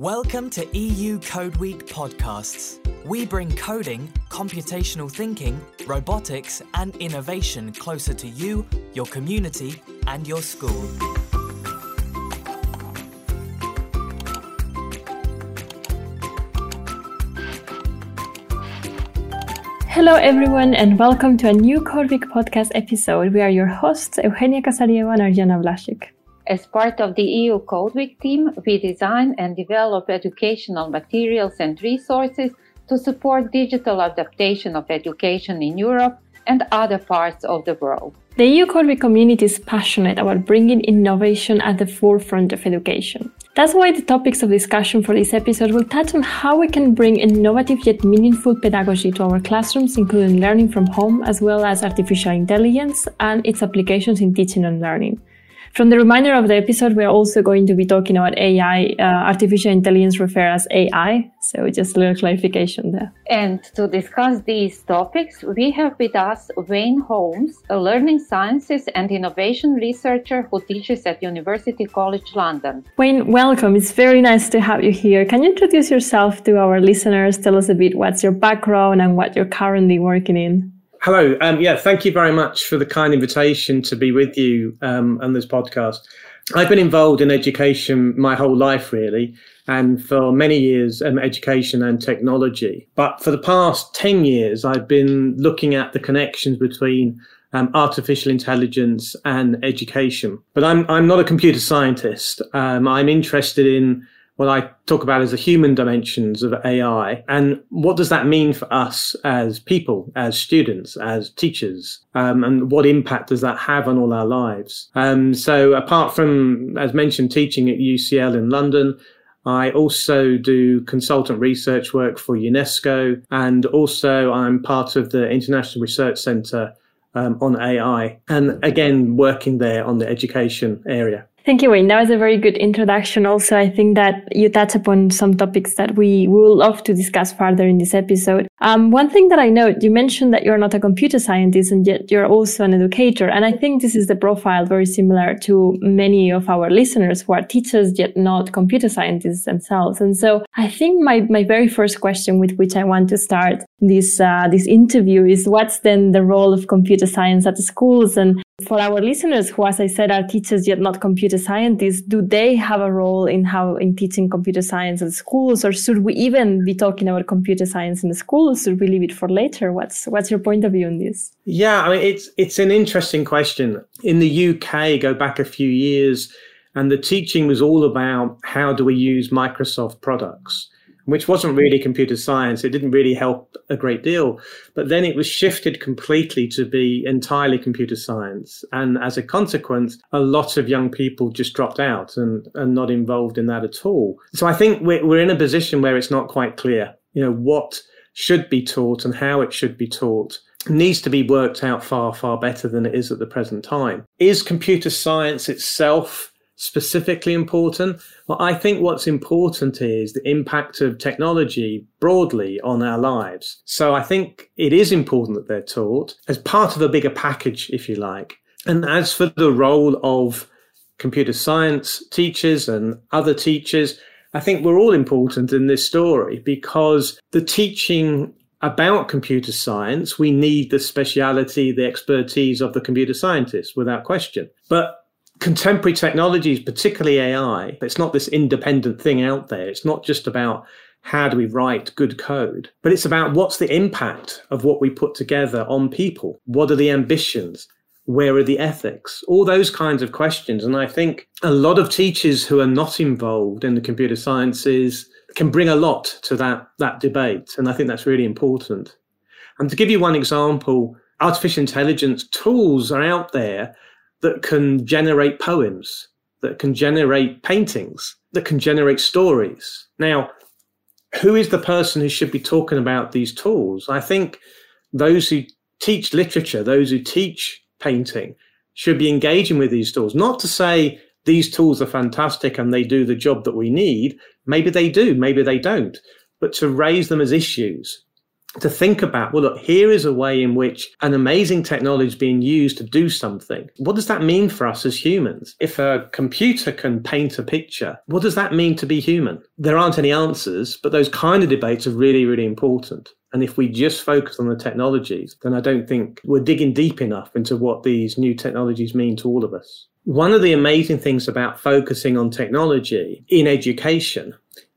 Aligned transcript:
Welcome 0.00 0.48
to 0.50 0.78
EU 0.78 1.18
Code 1.18 1.56
Week 1.56 1.84
podcasts. 1.88 2.78
We 3.04 3.26
bring 3.26 3.50
coding, 3.56 4.06
computational 4.28 5.10
thinking, 5.10 5.60
robotics, 5.88 6.62
and 6.74 6.94
innovation 6.98 7.72
closer 7.72 8.14
to 8.14 8.28
you, 8.28 8.64
your 8.94 9.06
community, 9.06 9.82
and 10.06 10.24
your 10.24 10.40
school. 10.40 10.86
Hello, 19.88 20.14
everyone, 20.14 20.74
and 20.74 20.96
welcome 20.96 21.36
to 21.38 21.48
a 21.48 21.52
new 21.52 21.80
Code 21.80 22.12
Week 22.12 22.22
podcast 22.26 22.70
episode. 22.76 23.34
We 23.34 23.40
are 23.40 23.50
your 23.50 23.66
hosts, 23.66 24.16
Eugenia 24.22 24.62
Casariego 24.62 25.12
and 25.12 25.22
Arjana 25.22 25.60
Blazic. 25.60 26.10
As 26.48 26.64
part 26.64 26.98
of 26.98 27.14
the 27.14 27.22
EU 27.24 27.58
Code 27.58 27.94
Week 27.94 28.18
team, 28.22 28.48
we 28.64 28.78
design 28.78 29.34
and 29.36 29.54
develop 29.54 30.08
educational 30.08 30.88
materials 30.88 31.52
and 31.60 31.80
resources 31.82 32.52
to 32.88 32.96
support 32.96 33.52
digital 33.52 34.00
adaptation 34.00 34.74
of 34.74 34.86
education 34.88 35.62
in 35.62 35.76
Europe 35.76 36.18
and 36.46 36.64
other 36.72 36.96
parts 36.96 37.44
of 37.44 37.66
the 37.66 37.74
world. 37.74 38.14
The 38.38 38.46
EU 38.46 38.64
Code 38.64 38.86
Week 38.86 38.98
community 38.98 39.44
is 39.44 39.58
passionate 39.58 40.18
about 40.18 40.46
bringing 40.46 40.80
innovation 40.84 41.60
at 41.60 41.76
the 41.76 41.86
forefront 41.86 42.54
of 42.54 42.64
education. 42.64 43.30
That's 43.54 43.74
why 43.74 43.92
the 43.92 44.00
topics 44.00 44.42
of 44.42 44.48
discussion 44.48 45.02
for 45.02 45.14
this 45.14 45.34
episode 45.34 45.72
will 45.72 45.84
touch 45.84 46.14
on 46.14 46.22
how 46.22 46.56
we 46.56 46.68
can 46.68 46.94
bring 46.94 47.16
innovative 47.16 47.84
yet 47.84 48.02
meaningful 48.04 48.58
pedagogy 48.58 49.10
to 49.10 49.24
our 49.24 49.40
classrooms, 49.40 49.98
including 49.98 50.40
learning 50.40 50.70
from 50.70 50.86
home, 50.86 51.22
as 51.24 51.42
well 51.42 51.66
as 51.66 51.84
artificial 51.84 52.32
intelligence 52.32 53.06
and 53.20 53.46
its 53.46 53.62
applications 53.62 54.22
in 54.22 54.32
teaching 54.32 54.64
and 54.64 54.80
learning. 54.80 55.20
From 55.74 55.90
the 55.90 55.96
reminder 55.96 56.34
of 56.34 56.48
the 56.48 56.56
episode, 56.56 56.96
we're 56.96 57.08
also 57.08 57.42
going 57.42 57.66
to 57.66 57.74
be 57.74 57.84
talking 57.84 58.16
about 58.16 58.36
AI, 58.36 58.94
uh, 58.98 59.02
artificial 59.02 59.70
intelligence 59.70 60.18
referred 60.18 60.52
as 60.52 60.66
AI. 60.70 61.30
So 61.40 61.68
just 61.70 61.96
a 61.96 62.00
little 62.00 62.14
clarification 62.14 62.92
there. 62.92 63.12
And 63.30 63.62
to 63.74 63.86
discuss 63.88 64.42
these 64.42 64.82
topics, 64.82 65.42
we 65.42 65.70
have 65.72 65.94
with 65.98 66.14
us 66.16 66.50
Wayne 66.56 67.00
Holmes, 67.00 67.62
a 67.70 67.78
learning 67.78 68.18
sciences 68.18 68.88
and 68.94 69.10
innovation 69.10 69.74
researcher 69.74 70.48
who 70.50 70.60
teaches 70.60 71.06
at 71.06 71.22
University 71.22 71.84
College 71.84 72.34
London. 72.34 72.84
Wayne, 72.96 73.26
welcome. 73.30 73.76
It's 73.76 73.92
very 73.92 74.20
nice 74.20 74.48
to 74.50 74.60
have 74.60 74.82
you 74.82 74.92
here. 74.92 75.24
Can 75.24 75.42
you 75.42 75.50
introduce 75.50 75.90
yourself 75.90 76.42
to 76.44 76.58
our 76.58 76.80
listeners? 76.80 77.38
Tell 77.38 77.56
us 77.56 77.68
a 77.68 77.74
bit 77.74 77.96
what's 77.96 78.22
your 78.22 78.32
background 78.32 79.00
and 79.00 79.16
what 79.16 79.36
you're 79.36 79.44
currently 79.44 79.98
working 79.98 80.36
in. 80.36 80.77
Hello. 81.00 81.36
Um, 81.40 81.60
yeah, 81.60 81.76
thank 81.76 82.04
you 82.04 82.10
very 82.10 82.32
much 82.32 82.64
for 82.64 82.76
the 82.76 82.84
kind 82.84 83.14
invitation 83.14 83.82
to 83.82 83.94
be 83.94 84.10
with 84.10 84.36
you 84.36 84.76
um, 84.82 85.20
on 85.22 85.32
this 85.32 85.46
podcast. 85.46 85.98
I've 86.56 86.68
been 86.68 86.78
involved 86.78 87.20
in 87.20 87.30
education 87.30 88.18
my 88.18 88.34
whole 88.34 88.56
life, 88.56 88.92
really, 88.92 89.32
and 89.68 90.04
for 90.04 90.32
many 90.32 90.58
years, 90.58 91.00
um, 91.00 91.16
education 91.18 91.84
and 91.84 92.02
technology. 92.02 92.88
But 92.96 93.22
for 93.22 93.30
the 93.30 93.38
past 93.38 93.94
10 93.94 94.24
years, 94.24 94.64
I've 94.64 94.88
been 94.88 95.36
looking 95.36 95.76
at 95.76 95.92
the 95.92 96.00
connections 96.00 96.56
between 96.56 97.20
um, 97.52 97.70
artificial 97.74 98.32
intelligence 98.32 99.14
and 99.24 99.62
education. 99.64 100.38
But 100.52 100.64
I'm, 100.64 100.84
I'm 100.90 101.06
not 101.06 101.20
a 101.20 101.24
computer 101.24 101.60
scientist. 101.60 102.42
Um, 102.54 102.88
I'm 102.88 103.08
interested 103.08 103.66
in 103.66 104.04
what 104.38 104.48
I 104.48 104.70
talk 104.86 105.02
about 105.02 105.20
as 105.20 105.32
the 105.32 105.36
human 105.36 105.74
dimensions 105.74 106.44
of 106.44 106.54
AI. 106.64 107.24
And 107.26 107.60
what 107.70 107.96
does 107.96 108.08
that 108.10 108.24
mean 108.24 108.52
for 108.52 108.72
us 108.72 109.16
as 109.24 109.58
people, 109.58 110.12
as 110.14 110.38
students, 110.38 110.96
as 110.96 111.30
teachers? 111.30 112.04
Um, 112.14 112.44
and 112.44 112.70
what 112.70 112.86
impact 112.86 113.30
does 113.30 113.40
that 113.40 113.58
have 113.58 113.88
on 113.88 113.98
all 113.98 114.12
our 114.12 114.24
lives? 114.24 114.90
Um, 114.94 115.34
so 115.34 115.72
apart 115.72 116.14
from, 116.14 116.78
as 116.78 116.94
mentioned, 116.94 117.32
teaching 117.32 117.68
at 117.68 117.78
UCL 117.78 118.36
in 118.36 118.48
London, 118.48 118.96
I 119.44 119.72
also 119.72 120.36
do 120.36 120.82
consultant 120.82 121.40
research 121.40 121.92
work 121.92 122.16
for 122.16 122.36
UNESCO, 122.36 123.20
and 123.32 123.66
also 123.66 124.32
I'm 124.32 124.62
part 124.62 124.94
of 124.94 125.10
the 125.10 125.28
International 125.28 125.82
Research 125.82 126.16
Centre 126.16 126.74
um, 127.14 127.38
on 127.40 127.60
AI, 127.60 128.20
and 128.28 128.62
again 128.64 129.16
working 129.16 129.58
there 129.58 129.84
on 129.84 129.98
the 129.98 130.08
education 130.08 130.84
area. 130.86 131.26
Thank 131.48 131.62
you, 131.62 131.70
Wayne. 131.70 131.88
That 131.88 131.98
was 131.98 132.10
a 132.10 132.18
very 132.18 132.36
good 132.36 132.58
introduction. 132.58 133.24
Also, 133.24 133.56
I 133.56 133.70
think 133.70 133.94
that 133.94 134.28
you 134.36 134.50
touch 134.50 134.74
upon 134.74 135.10
some 135.10 135.34
topics 135.34 135.76
that 135.76 135.96
we 135.96 136.28
will 136.28 136.54
love 136.54 136.84
to 136.84 136.92
discuss 136.92 137.32
further 137.32 137.66
in 137.66 137.78
this 137.78 137.94
episode. 137.94 138.48
Um, 138.60 138.90
one 138.90 139.08
thing 139.08 139.28
that 139.28 139.38
I 139.38 139.48
note, 139.48 139.76
you 139.80 139.90
mentioned 139.90 140.34
that 140.34 140.42
you're 140.42 140.58
not 140.58 140.74
a 140.74 140.78
computer 140.78 141.18
scientist 141.18 141.72
and 141.72 141.86
yet 141.86 142.10
you're 142.10 142.26
also 142.26 142.64
an 142.64 142.74
educator. 142.74 143.30
And 143.30 143.46
I 143.46 143.52
think 143.52 143.80
this 143.80 143.96
is 143.96 144.08
the 144.08 144.14
profile 144.14 144.66
very 144.66 144.84
similar 144.84 145.38
to 145.44 145.74
many 145.80 146.30
of 146.30 146.50
our 146.50 146.68
listeners 146.68 147.22
who 147.22 147.32
are 147.32 147.40
teachers 147.40 147.98
yet 147.98 148.14
not 148.14 148.52
computer 148.52 148.90
scientists 148.90 149.46
themselves. 149.46 150.02
And 150.02 150.18
so 150.18 150.44
I 150.58 150.68
think 150.68 151.02
my, 151.02 151.20
my 151.30 151.44
very 151.44 151.66
first 151.66 152.02
question 152.02 152.38
with 152.38 152.56
which 152.56 152.76
I 152.76 152.84
want 152.84 153.08
to 153.08 153.16
start 153.16 153.64
this, 153.80 154.20
uh, 154.20 154.48
this 154.50 154.66
interview 154.66 155.24
is 155.24 155.48
what's 155.48 155.78
then 155.78 156.12
the 156.12 156.22
role 156.22 156.52
of 156.52 156.66
computer 156.66 157.06
science 157.06 157.46
at 157.46 157.56
the 157.56 157.62
schools 157.62 158.18
and 158.18 158.42
for 158.66 158.80
our 158.80 159.00
listeners 159.00 159.50
who, 159.50 159.66
as 159.66 159.78
I 159.78 159.86
said, 159.86 160.10
are 160.10 160.24
teachers 160.24 160.66
yet 160.66 160.80
not 160.80 161.00
computer 161.00 161.38
scientists, 161.38 162.00
do 162.02 162.20
they 162.20 162.56
have 162.56 162.80
a 162.80 162.92
role 162.92 163.26
in 163.26 163.44
how 163.44 163.76
in 163.76 163.94
teaching 163.94 164.28
computer 164.28 164.62
science 164.62 165.00
at 165.00 165.12
schools, 165.12 165.64
or 165.64 165.72
should 165.72 165.98
we 165.98 166.12
even 166.14 166.64
be 166.64 166.74
talking 166.74 167.08
about 167.08 167.28
computer 167.28 167.66
science 167.66 168.02
in 168.02 168.08
the 168.08 168.16
schools? 168.16 168.62
Should 168.62 168.80
we 168.80 168.88
leave 168.88 169.04
it 169.04 169.12
for 169.12 169.28
later? 169.28 169.72
What's 169.72 170.06
what's 170.06 170.30
your 170.30 170.40
point 170.40 170.64
of 170.64 170.72
view 170.72 170.88
on 170.88 170.98
this? 170.98 171.30
Yeah, 171.44 171.82
I 171.82 171.90
mean 171.90 172.02
it's 172.02 172.30
it's 172.36 172.58
an 172.58 172.72
interesting 172.72 173.24
question. 173.24 173.82
In 174.02 174.18
the 174.18 174.48
UK, 174.48 175.00
go 175.00 175.14
back 175.14 175.38
a 175.38 175.44
few 175.44 175.68
years, 175.68 176.34
and 176.74 176.90
the 176.90 176.98
teaching 176.98 177.46
was 177.46 177.62
all 177.62 177.84
about 177.84 178.38
how 178.42 178.72
do 178.72 178.84
we 178.84 178.96
use 178.96 179.30
Microsoft 179.30 180.00
products 180.00 180.68
which 181.08 181.26
wasn't 181.26 181.56
really 181.56 181.78
computer 181.78 182.16
science. 182.16 182.64
It 182.64 182.68
didn't 182.68 182.90
really 182.90 183.14
help 183.14 183.56
a 183.70 183.78
great 183.78 184.02
deal. 184.02 184.38
But 184.74 184.90
then 184.90 185.06
it 185.06 185.16
was 185.16 185.26
shifted 185.26 185.80
completely 185.80 186.46
to 186.48 186.66
be 186.66 187.02
entirely 187.06 187.56
computer 187.56 187.96
science. 187.96 188.62
And 188.72 188.98
as 188.98 189.16
a 189.16 189.22
consequence, 189.22 189.96
a 190.12 190.20
lot 190.20 190.58
of 190.58 190.68
young 190.68 190.90
people 190.90 191.30
just 191.30 191.54
dropped 191.54 191.80
out 191.80 192.18
and 192.18 192.46
are 192.56 192.66
not 192.66 192.90
involved 192.90 193.38
in 193.38 193.46
that 193.46 193.64
at 193.64 193.86
all. 193.86 194.18
So 194.34 194.46
I 194.46 194.52
think 194.52 194.82
we're, 194.82 195.04
we're 195.04 195.22
in 195.22 195.30
a 195.30 195.36
position 195.36 195.80
where 195.80 195.96
it's 195.96 196.10
not 196.10 196.28
quite 196.28 196.58
clear, 196.58 196.94
you 197.14 197.22
know, 197.22 197.32
what 197.32 197.80
should 198.12 198.50
be 198.50 198.62
taught 198.62 199.06
and 199.06 199.14
how 199.14 199.40
it 199.40 199.50
should 199.50 199.78
be 199.78 199.88
taught 199.88 200.38
needs 200.68 201.00
to 201.00 201.08
be 201.08 201.22
worked 201.22 201.64
out 201.64 201.82
far, 201.82 202.12
far 202.12 202.38
better 202.38 202.68
than 202.68 202.84
it 202.84 202.94
is 202.94 203.10
at 203.10 203.18
the 203.18 203.26
present 203.26 203.64
time. 203.64 204.04
Is 204.18 204.42
computer 204.42 204.90
science 204.90 205.48
itself 205.48 206.34
specifically 206.58 207.32
important? 207.32 208.02
Well, 208.26 208.40
I 208.42 208.52
think 208.52 208.82
what's 208.82 209.06
important 209.06 209.80
is 209.80 210.12
the 210.12 210.28
impact 210.28 210.80
of 210.80 210.98
technology 210.98 211.86
broadly 212.00 212.60
on 212.60 212.82
our 212.82 212.98
lives. 212.98 213.62
So 213.64 213.94
I 213.94 214.02
think 214.02 214.50
it 214.56 214.72
is 214.72 214.92
important 214.92 215.36
that 215.36 215.48
they're 215.48 215.62
taught 215.62 216.16
as 216.26 216.36
part 216.36 216.76
of 216.76 216.82
a 216.82 216.88
bigger 216.88 217.10
package, 217.10 217.70
if 217.70 217.88
you 217.88 217.94
like. 217.94 218.36
And 218.66 218.84
as 218.84 219.12
for 219.14 219.26
the 219.26 219.52
role 219.52 219.98
of 220.02 220.50
computer 220.98 221.32
science 221.32 222.02
teachers 222.08 222.68
and 222.68 222.98
other 223.12 223.34
teachers, 223.34 223.98
I 224.34 224.40
think 224.40 224.64
we're 224.64 224.80
all 224.80 224.92
important 224.92 225.52
in 225.52 225.68
this 225.68 225.86
story 225.86 226.40
because 226.40 227.18
the 227.30 227.42
teaching 227.42 228.34
about 228.60 229.06
computer 229.06 229.52
science, 229.52 230.18
we 230.18 230.32
need 230.32 230.72
the 230.72 230.80
speciality, 230.80 231.70
the 231.70 231.86
expertise 231.86 232.60
of 232.60 232.72
the 232.72 232.80
computer 232.80 233.14
scientist 233.14 233.76
without 233.76 234.02
question. 234.02 234.50
But 234.68 234.96
contemporary 235.40 235.94
technologies, 235.94 236.60
particularly 236.60 237.18
AI, 237.18 237.78
it's 237.82 237.98
not 237.98 238.12
this 238.12 238.28
independent 238.28 239.00
thing 239.00 239.22
out 239.22 239.48
there. 239.48 239.68
It's 239.68 239.84
not 239.84 240.04
just 240.04 240.26
about 240.26 240.66
how 241.02 241.28
do 241.28 241.36
we 241.36 241.46
write 241.46 241.94
good 241.94 242.18
code, 242.18 242.70
but 242.82 242.92
it's 242.92 243.04
about 243.04 243.34
what's 243.34 243.58
the 243.58 243.72
impact 243.74 244.42
of 244.50 244.64
what 244.64 244.80
we 244.80 244.90
put 244.90 245.14
together 245.14 245.64
on 245.68 245.88
people? 245.88 246.40
What 246.44 246.70
are 246.70 246.76
the 246.76 246.90
ambitions? 246.90 247.68
Where 248.04 248.34
are 248.36 248.42
the 248.42 248.58
ethics? 248.58 249.22
All 249.28 249.44
those 249.44 249.70
kinds 249.70 250.02
of 250.02 250.12
questions. 250.12 250.64
And 250.64 250.76
I 250.76 250.86
think 250.86 251.28
a 251.42 251.50
lot 251.50 251.78
of 251.78 251.90
teachers 251.90 252.46
who 252.46 252.60
are 252.60 252.66
not 252.66 253.00
involved 253.00 253.64
in 253.64 253.74
the 253.74 253.80
computer 253.80 254.16
sciences 254.16 255.08
can 255.34 255.50
bring 255.50 255.68
a 255.68 255.76
lot 255.76 256.04
to 256.22 256.36
that, 256.36 256.68
that 256.78 257.00
debate. 257.00 257.54
And 257.58 257.68
I 257.68 257.72
think 257.72 257.88
that's 257.88 258.06
really 258.06 258.24
important. 258.24 258.96
And 259.58 259.68
to 259.70 259.76
give 259.76 259.90
you 259.90 260.00
one 260.00 260.14
example, 260.14 260.96
artificial 261.20 261.60
intelligence 261.60 262.26
tools 262.28 262.90
are 262.90 263.02
out 263.02 263.32
there 263.32 263.76
that 264.20 264.42
can 264.42 264.84
generate 264.86 265.40
poems, 265.40 266.08
that 266.40 266.58
can 266.58 266.74
generate 266.74 267.42
paintings, 267.42 268.16
that 268.32 268.44
can 268.44 268.58
generate 268.58 269.00
stories. 269.00 269.86
Now, 269.98 270.30
who 271.22 271.34
is 271.34 271.48
the 271.48 271.58
person 271.58 272.02
who 272.02 272.08
should 272.08 272.30
be 272.30 272.40
talking 272.40 272.78
about 272.78 273.12
these 273.12 273.34
tools? 273.34 273.88
I 273.88 274.00
think 274.00 274.38
those 274.92 275.28
who 275.28 275.42
teach 275.80 276.12
literature, 276.12 276.62
those 276.62 276.90
who 276.90 276.98
teach 276.98 277.62
painting, 277.80 278.34
should 278.74 278.98
be 278.98 279.08
engaging 279.08 279.58
with 279.58 279.70
these 279.70 279.92
tools. 279.92 280.14
Not 280.14 280.38
to 280.40 280.48
say 280.48 281.00
these 281.24 281.50
tools 281.50 281.82
are 281.82 281.86
fantastic 281.86 282.58
and 282.58 282.72
they 282.72 282.84
do 282.84 283.04
the 283.04 283.14
job 283.14 283.44
that 283.44 283.56
we 283.56 283.70
need. 283.70 284.18
Maybe 284.46 284.70
they 284.70 284.88
do, 284.88 285.14
maybe 285.14 285.42
they 285.42 285.58
don't. 285.58 285.96
But 286.40 286.52
to 286.54 286.68
raise 286.68 287.08
them 287.08 287.20
as 287.20 287.32
issues 287.32 288.04
to 288.60 288.70
think 288.70 289.02
about, 289.02 289.32
well, 289.32 289.42
look, 289.42 289.58
here 289.58 289.90
is 289.90 290.04
a 290.04 290.12
way 290.12 290.42
in 290.42 290.54
which 290.54 290.88
an 291.02 291.14
amazing 291.14 291.62
technology 291.62 292.08
is 292.08 292.14
being 292.14 292.42
used 292.42 292.78
to 292.78 292.84
do 292.84 293.08
something. 293.08 293.68
What 293.76 293.94
does 293.94 294.06
that 294.06 294.22
mean 294.22 294.48
for 294.48 294.66
us 294.66 294.86
as 294.86 295.02
humans? 295.02 295.54
If 295.60 295.78
a 295.78 296.08
computer 296.12 296.72
can 296.72 297.02
paint 297.02 297.38
a 297.38 297.42
picture, 297.42 297.98
what 298.06 298.22
does 298.22 298.34
that 298.36 298.54
mean 298.54 298.74
to 298.76 298.86
be 298.86 299.00
human? 299.00 299.42
There 299.58 299.76
aren't 299.76 299.98
any 299.98 300.12
answers, 300.12 300.76
but 300.76 300.92
those 300.92 301.08
kind 301.10 301.42
of 301.42 301.50
debates 301.50 301.86
are 301.86 301.92
really, 301.92 302.24
really 302.24 302.46
important. 302.46 303.10
And 303.32 303.42
if 303.42 303.58
we 303.58 303.68
just 303.68 304.02
focus 304.02 304.40
on 304.40 304.48
the 304.48 304.56
technologies, 304.56 305.36
then 305.42 305.52
I 305.52 305.60
don't 305.60 305.86
think 305.86 306.20
we're 306.24 306.40
digging 306.40 306.72
deep 306.72 307.02
enough 307.02 307.36
into 307.36 307.56
what 307.56 307.82
these 307.82 308.16
new 308.16 308.34
technologies 308.34 308.94
mean 308.94 309.16
to 309.16 309.28
all 309.28 309.44
of 309.44 309.52
us. 309.52 309.86
One 310.04 310.32
of 310.32 310.40
the 310.40 310.54
amazing 310.54 311.00
things 311.00 311.28
about 311.28 311.60
focusing 311.60 312.16
on 312.16 312.30
technology 312.30 313.22
in 313.28 313.46
education 313.46 314.34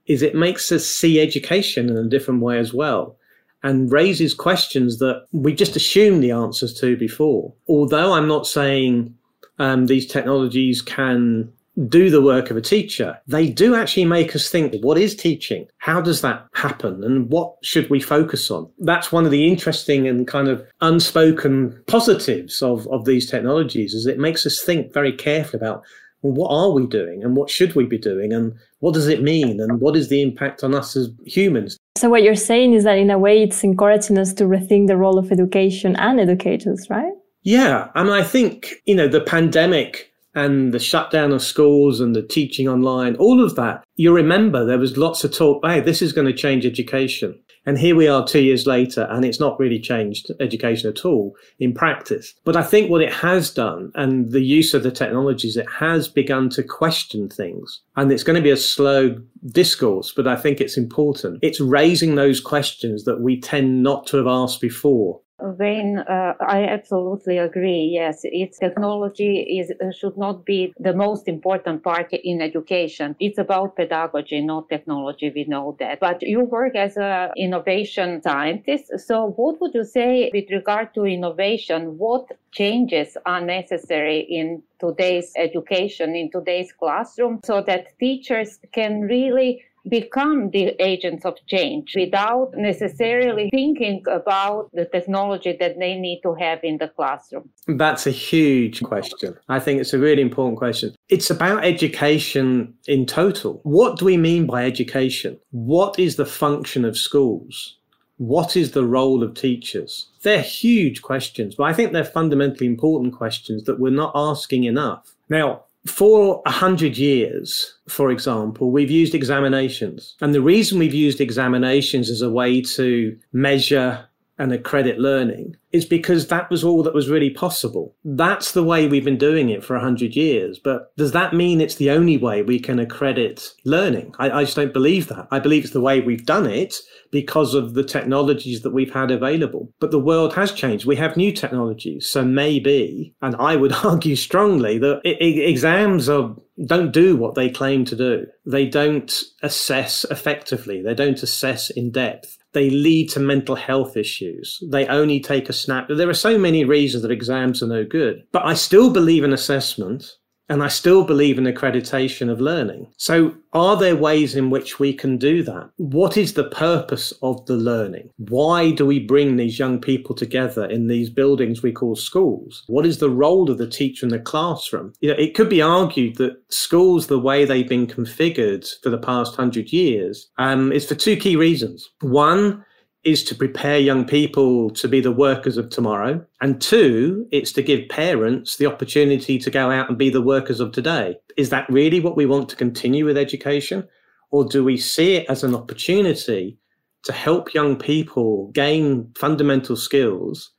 is 0.07 0.21
it 0.21 0.35
makes 0.35 0.69
us 0.73 0.85
see 0.85 1.21
education 1.21 1.89
in 1.89 1.95
a 1.95 2.09
different 2.09 2.41
way 2.41 2.59
as 2.59 2.73
well 2.73 3.17
and 3.63 3.91
raises 3.91 4.33
questions 4.33 4.99
that 4.99 5.25
we 5.31 5.53
just 5.53 5.75
assumed 5.75 6.23
the 6.23 6.31
answers 6.31 6.73
to 6.79 6.97
before. 6.97 7.53
Although 7.67 8.13
I'm 8.13 8.27
not 8.27 8.47
saying 8.47 9.15
um, 9.59 9.85
these 9.85 10.07
technologies 10.07 10.81
can 10.81 11.51
do 11.87 12.09
the 12.09 12.21
work 12.21 12.51
of 12.51 12.57
a 12.57 12.61
teacher, 12.61 13.17
they 13.27 13.49
do 13.49 13.75
actually 13.75 14.05
make 14.05 14.35
us 14.35 14.49
think 14.49 14.73
what 14.81 14.97
is 14.97 15.15
teaching? 15.15 15.67
How 15.77 16.01
does 16.01 16.21
that 16.21 16.45
happen? 16.53 17.03
And 17.03 17.29
what 17.29 17.55
should 17.61 17.89
we 17.89 17.99
focus 17.99 18.51
on? 18.51 18.69
That's 18.79 19.11
one 19.11 19.25
of 19.25 19.31
the 19.31 19.47
interesting 19.47 20.07
and 20.07 20.27
kind 20.27 20.47
of 20.47 20.65
unspoken 20.81 21.81
positives 21.87 22.61
of, 22.61 22.87
of 22.87 23.05
these 23.05 23.29
technologies 23.29 23.93
is 23.93 24.05
it 24.05 24.19
makes 24.19 24.45
us 24.45 24.61
think 24.61 24.93
very 24.93 25.13
carefully 25.13 25.59
about 25.61 25.83
well, 26.21 26.33
what 26.33 26.55
are 26.55 26.71
we 26.71 26.85
doing 26.87 27.23
and 27.23 27.35
what 27.35 27.49
should 27.49 27.75
we 27.75 27.85
be 27.85 27.97
doing 27.97 28.31
and 28.31 28.53
what 28.79 28.93
does 28.93 29.07
it 29.07 29.21
mean 29.21 29.59
and 29.59 29.81
what 29.81 29.95
is 29.95 30.09
the 30.09 30.21
impact 30.21 30.63
on 30.63 30.75
us 30.75 30.95
as 30.95 31.09
humans? 31.25 31.77
So 31.97 32.09
what 32.09 32.23
you're 32.23 32.35
saying 32.35 32.73
is 32.73 32.83
that 32.83 32.97
in 32.97 33.09
a 33.09 33.19
way 33.19 33.43
it's 33.43 33.63
encouraging 33.63 34.17
us 34.17 34.33
to 34.33 34.45
rethink 34.45 34.87
the 34.87 34.97
role 34.97 35.17
of 35.17 35.31
education 35.31 35.95
and 35.95 36.19
educators, 36.19 36.87
right? 36.89 37.13
Yeah. 37.43 37.89
I 37.95 38.03
mean, 38.03 38.13
I 38.13 38.23
think, 38.23 38.75
you 38.85 38.95
know, 38.95 39.07
the 39.07 39.21
pandemic 39.21 40.11
and 40.33 40.73
the 40.73 40.79
shutdown 40.79 41.31
of 41.31 41.41
schools 41.41 41.99
and 41.99 42.15
the 42.15 42.21
teaching 42.21 42.67
online, 42.67 43.15
all 43.15 43.43
of 43.43 43.55
that, 43.55 43.83
you 43.95 44.13
remember 44.13 44.65
there 44.65 44.77
was 44.77 44.97
lots 44.97 45.23
of 45.23 45.33
talk, 45.33 45.65
hey, 45.65 45.79
this 45.79 46.01
is 46.01 46.13
going 46.13 46.27
to 46.27 46.33
change 46.33 46.65
education. 46.65 47.37
And 47.65 47.77
here 47.77 47.95
we 47.95 48.07
are 48.07 48.25
two 48.25 48.41
years 48.41 48.65
later, 48.65 49.07
and 49.11 49.23
it's 49.23 49.39
not 49.39 49.59
really 49.59 49.79
changed 49.79 50.31
education 50.39 50.89
at 50.89 51.05
all 51.05 51.35
in 51.59 51.73
practice. 51.73 52.33
But 52.43 52.57
I 52.57 52.63
think 52.63 52.89
what 52.89 53.03
it 53.03 53.13
has 53.13 53.51
done 53.51 53.91
and 53.95 54.31
the 54.31 54.41
use 54.41 54.73
of 54.73 54.83
the 54.83 54.91
technologies, 54.91 55.57
it 55.57 55.69
has 55.69 56.07
begun 56.07 56.49
to 56.51 56.63
question 56.63 57.29
things. 57.29 57.81
And 57.95 58.11
it's 58.11 58.23
going 58.23 58.35
to 58.35 58.41
be 58.41 58.49
a 58.49 58.57
slow 58.57 59.21
discourse, 59.51 60.11
but 60.11 60.27
I 60.27 60.35
think 60.35 60.59
it's 60.59 60.77
important. 60.77 61.39
It's 61.41 61.59
raising 61.59 62.15
those 62.15 62.39
questions 62.39 63.05
that 63.05 63.21
we 63.21 63.39
tend 63.39 63.83
not 63.83 64.07
to 64.07 64.17
have 64.17 64.27
asked 64.27 64.61
before. 64.61 65.21
Wayne, 65.41 65.97
uh, 65.99 66.33
I 66.39 66.65
absolutely 66.65 67.37
agree. 67.37 67.89
Yes, 67.93 68.21
its 68.23 68.59
technology 68.59 69.59
is 69.59 69.71
uh, 69.81 69.91
should 69.91 70.17
not 70.17 70.45
be 70.45 70.73
the 70.79 70.93
most 70.93 71.27
important 71.27 71.83
part 71.83 72.13
in 72.13 72.41
education. 72.41 73.15
It's 73.19 73.37
about 73.37 73.75
pedagogy, 73.75 74.41
not 74.41 74.69
technology. 74.69 75.31
We 75.33 75.45
know 75.45 75.75
that. 75.79 75.99
But 75.99 76.21
you 76.21 76.41
work 76.41 76.75
as 76.75 76.97
an 76.97 77.31
innovation 77.35 78.21
scientist. 78.21 78.91
So, 78.99 79.33
what 79.35 79.59
would 79.61 79.73
you 79.73 79.83
say 79.83 80.29
with 80.33 80.49
regard 80.51 80.93
to 80.93 81.05
innovation? 81.05 81.97
What 81.97 82.31
changes 82.51 83.17
are 83.25 83.41
necessary 83.41 84.19
in 84.19 84.61
today's 84.79 85.31
education, 85.35 86.15
in 86.15 86.29
today's 86.29 86.71
classroom, 86.71 87.39
so 87.43 87.61
that 87.61 87.97
teachers 87.99 88.59
can 88.73 89.01
really 89.01 89.63
become 89.87 90.49
the 90.51 90.75
agents 90.81 91.25
of 91.25 91.35
change 91.47 91.93
without 91.95 92.51
necessarily 92.55 93.49
thinking 93.49 94.03
about 94.09 94.69
the 94.73 94.85
technology 94.85 95.57
that 95.59 95.79
they 95.79 95.95
need 95.95 96.21
to 96.21 96.33
have 96.35 96.59
in 96.63 96.77
the 96.77 96.87
classroom? 96.87 97.49
That's 97.67 98.05
a 98.07 98.11
huge 98.11 98.83
question. 98.83 99.37
I 99.49 99.59
think 99.59 99.81
it's 99.81 99.93
a 99.93 99.99
really 99.99 100.21
important 100.21 100.57
question. 100.57 100.95
It's 101.09 101.29
about 101.29 101.63
education 101.63 102.73
in 102.87 103.05
total. 103.05 103.59
What 103.63 103.97
do 103.97 104.05
we 104.05 104.17
mean 104.17 104.45
by 104.45 104.65
education? 104.65 105.39
What 105.51 105.97
is 105.99 106.15
the 106.15 106.25
function 106.25 106.85
of 106.85 106.97
schools? 106.97 107.77
What 108.17 108.55
is 108.55 108.71
the 108.71 108.85
role 108.85 109.23
of 109.23 109.33
teachers? 109.33 110.07
They're 110.21 110.43
huge 110.43 111.01
questions, 111.01 111.55
but 111.55 111.63
I 111.63 111.73
think 111.73 111.91
they're 111.91 112.03
fundamentally 112.03 112.67
important 112.67 113.15
questions 113.15 113.63
that 113.63 113.79
we're 113.79 113.89
not 113.89 114.11
asking 114.13 114.65
enough. 114.65 115.15
Now, 115.27 115.63
for 115.87 116.41
a 116.45 116.51
hundred 116.51 116.97
years, 116.97 117.75
for 117.87 118.11
example, 118.11 118.71
we've 118.71 118.91
used 118.91 119.15
examinations. 119.15 120.15
And 120.21 120.33
the 120.33 120.41
reason 120.41 120.77
we've 120.77 120.93
used 120.93 121.19
examinations 121.19 122.09
as 122.09 122.21
a 122.21 122.29
way 122.29 122.61
to 122.61 123.17
measure 123.33 124.07
and 124.41 124.51
accredit 124.51 124.97
learning 124.97 125.55
is 125.71 125.85
because 125.85 126.27
that 126.27 126.49
was 126.49 126.63
all 126.63 126.81
that 126.81 126.95
was 126.95 127.09
really 127.09 127.29
possible. 127.29 127.95
That's 128.03 128.53
the 128.53 128.63
way 128.63 128.87
we've 128.87 129.05
been 129.05 129.19
doing 129.19 129.49
it 129.49 129.63
for 129.63 129.75
100 129.75 130.15
years. 130.15 130.57
But 130.57 130.95
does 130.97 131.11
that 131.11 131.35
mean 131.35 131.61
it's 131.61 131.75
the 131.75 131.91
only 131.91 132.17
way 132.17 132.41
we 132.41 132.59
can 132.59 132.79
accredit 132.79 133.53
learning? 133.65 134.15
I, 134.17 134.31
I, 134.31 134.43
just 134.43 134.55
don't 134.55 134.73
believe 134.73 135.09
that. 135.09 135.27
I 135.29 135.37
believe 135.37 135.63
it's 135.63 135.73
the 135.73 135.79
way 135.79 136.01
we've 136.01 136.25
done 136.25 136.47
it 136.47 136.77
because 137.11 137.53
of 137.53 137.75
the 137.75 137.83
technologies 137.83 138.61
that 138.61 138.71
we've 138.71 138.91
had 138.91 139.11
available. 139.11 139.71
But 139.79 139.91
the 139.91 139.99
world 139.99 140.33
has 140.33 140.51
changed. 140.51 140.87
We 140.87 140.95
have 140.95 141.15
new 141.15 141.31
technologies. 141.31 142.07
So 142.07 142.25
maybe, 142.25 143.13
and 143.21 143.35
I 143.35 143.57
would 143.57 143.73
argue 143.83 144.15
strongly 144.15 144.79
that 144.79 145.01
exams 145.03 146.09
are 146.09 146.35
don't 146.65 146.91
do 146.91 147.15
what 147.15 147.35
they 147.35 147.49
claim 147.49 147.85
to 147.85 147.95
do. 147.95 148.25
They 148.45 148.65
don't 148.67 149.11
assess 149.43 150.03
effectively. 150.09 150.81
They 150.81 150.95
don't 150.95 151.21
assess 151.21 151.69
in 151.69 151.91
depth 151.91 152.37
they 152.53 152.69
lead 152.69 153.09
to 153.11 153.19
mental 153.19 153.55
health 153.55 153.95
issues. 153.95 154.61
They 154.69 154.87
only 154.87 155.19
take 155.19 155.49
a 155.49 155.53
snap. 155.53 155.87
There 155.89 156.09
are 156.09 156.13
so 156.13 156.37
many 156.37 156.65
reasons 156.65 157.03
that 157.03 157.11
exams 157.11 157.63
are 157.63 157.67
no 157.67 157.85
good. 157.85 158.23
But 158.31 158.45
I 158.45 158.53
still 158.53 158.91
believe 158.91 159.23
in 159.23 159.33
assessment 159.33 160.17
and 160.51 160.61
I 160.61 160.67
still 160.67 161.05
believe 161.05 161.37
in 161.37 161.45
accreditation 161.45 162.29
of 162.29 162.41
learning. 162.41 162.87
So, 162.97 163.33
are 163.53 163.77
there 163.77 163.95
ways 163.95 164.35
in 164.35 164.49
which 164.49 164.79
we 164.79 164.93
can 164.93 165.17
do 165.17 165.43
that? 165.43 165.69
What 165.77 166.17
is 166.17 166.33
the 166.33 166.49
purpose 166.49 167.13
of 167.21 167.45
the 167.45 167.55
learning? 167.55 168.09
Why 168.17 168.71
do 168.71 168.85
we 168.85 168.99
bring 168.99 169.37
these 169.37 169.57
young 169.57 169.79
people 169.79 170.13
together 170.13 170.65
in 170.65 170.87
these 170.87 171.09
buildings 171.09 171.63
we 171.63 171.71
call 171.71 171.95
schools? 171.95 172.65
What 172.67 172.85
is 172.85 172.97
the 172.97 173.09
role 173.09 173.49
of 173.49 173.59
the 173.59 173.69
teacher 173.69 174.05
in 174.05 174.09
the 174.09 174.19
classroom? 174.19 174.91
You 174.99 175.11
know, 175.11 175.17
it 175.17 175.35
could 175.35 175.49
be 175.49 175.61
argued 175.61 176.17
that 176.17 176.35
schools, 176.49 177.07
the 177.07 177.17
way 177.17 177.45
they've 177.45 177.67
been 177.67 177.87
configured 177.87 178.69
for 178.83 178.89
the 178.89 178.97
past 178.97 179.37
hundred 179.37 179.71
years, 179.71 180.29
um, 180.37 180.73
is 180.73 180.85
for 180.85 180.95
two 180.95 181.15
key 181.15 181.37
reasons. 181.37 181.89
One, 182.01 182.65
is 183.03 183.23
to 183.23 183.35
prepare 183.35 183.79
young 183.79 184.05
people 184.05 184.69
to 184.69 184.87
be 184.87 185.01
the 185.01 185.11
workers 185.11 185.57
of 185.57 185.69
tomorrow. 185.69 186.23
And 186.39 186.61
two, 186.61 187.27
it's 187.31 187.51
to 187.53 187.63
give 187.63 187.89
parents 187.89 188.57
the 188.57 188.67
opportunity 188.67 189.39
to 189.39 189.49
go 189.49 189.71
out 189.71 189.89
and 189.89 189.97
be 189.97 190.09
the 190.09 190.21
workers 190.21 190.59
of 190.59 190.71
today. 190.71 191.17
Is 191.35 191.49
that 191.49 191.69
really 191.69 191.99
what 191.99 192.15
we 192.15 192.27
want 192.27 192.49
to 192.49 192.55
continue 192.55 193.05
with 193.05 193.17
education? 193.17 193.87
Or 194.29 194.45
do 194.45 194.63
we 194.63 194.77
see 194.77 195.15
it 195.15 195.29
as 195.29 195.43
an 195.43 195.55
opportunity 195.55 196.57
to 197.03 197.11
help 197.11 197.53
young 197.53 197.75
people 197.75 198.51
gain 198.53 199.11
fundamental 199.17 199.75
skills, 199.75 200.51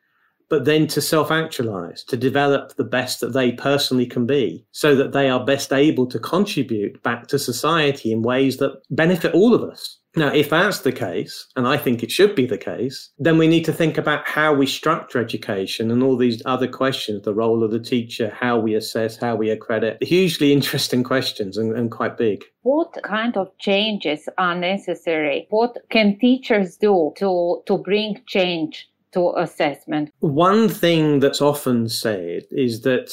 but 0.49 0.65
then 0.65 0.89
to 0.89 1.01
self 1.01 1.31
actualize, 1.31 2.03
to 2.05 2.17
develop 2.17 2.75
the 2.75 2.85
best 2.85 3.21
that 3.21 3.33
they 3.33 3.53
personally 3.53 4.07
can 4.07 4.27
be 4.27 4.67
so 4.73 4.97
that 4.97 5.13
they 5.13 5.31
are 5.31 5.45
best 5.45 5.73
able 5.73 6.07
to 6.07 6.19
contribute 6.19 7.01
back 7.05 7.29
to 7.29 7.39
society 7.39 8.13
in 8.13 8.23
ways 8.23 8.57
that 8.57 8.83
benefit 8.91 9.33
all 9.33 9.55
of 9.55 9.63
us? 9.63 9.99
Now, 10.15 10.29
if 10.29 10.51
that's 10.51 10.81
the 10.81 10.93
case, 10.93 11.47
and 11.57 11.67
I 11.67 11.79
think 11.79 12.03
it 12.03 12.11
should 12.11 12.35
be 12.35 12.45
the 12.45 12.59
case, 12.59 13.11
then 13.19 13.39
we 13.39 13.49
need 13.49 13.65
to 13.65 13.73
think 13.73 13.97
about 13.97 14.29
how 14.29 14.53
we 14.53 14.67
structure 14.67 15.19
education 15.19 15.91
and 15.91 16.03
all 16.03 16.19
these 16.19 16.43
other 16.45 16.69
questions 16.69 17.23
the 17.23 17.33
role 17.33 17.65
of 17.65 17.71
the 17.71 17.81
teacher, 17.81 18.37
how 18.39 18.59
we 18.59 18.75
assess, 18.75 19.17
how 19.17 19.37
we 19.37 19.49
accredit. 19.49 20.03
Hugely 20.03 20.53
interesting 20.53 21.03
questions 21.03 21.57
and, 21.57 21.75
and 21.75 21.91
quite 21.91 22.19
big. 22.19 22.45
What 22.61 23.03
kind 23.03 23.37
of 23.39 23.57
changes 23.59 24.29
are 24.37 24.55
necessary? 24.55 25.47
What 25.49 25.79
can 25.89 26.19
teachers 26.19 26.77
do 26.77 27.15
to, 27.17 27.63
to 27.67 27.79
bring 27.79 28.21
change 28.27 28.89
to 29.13 29.33
assessment? 29.37 30.11
One 30.21 30.69
thing 30.69 31.21
that's 31.21 31.41
often 31.41 31.89
said 31.89 32.43
is 32.51 32.83
that 32.83 33.13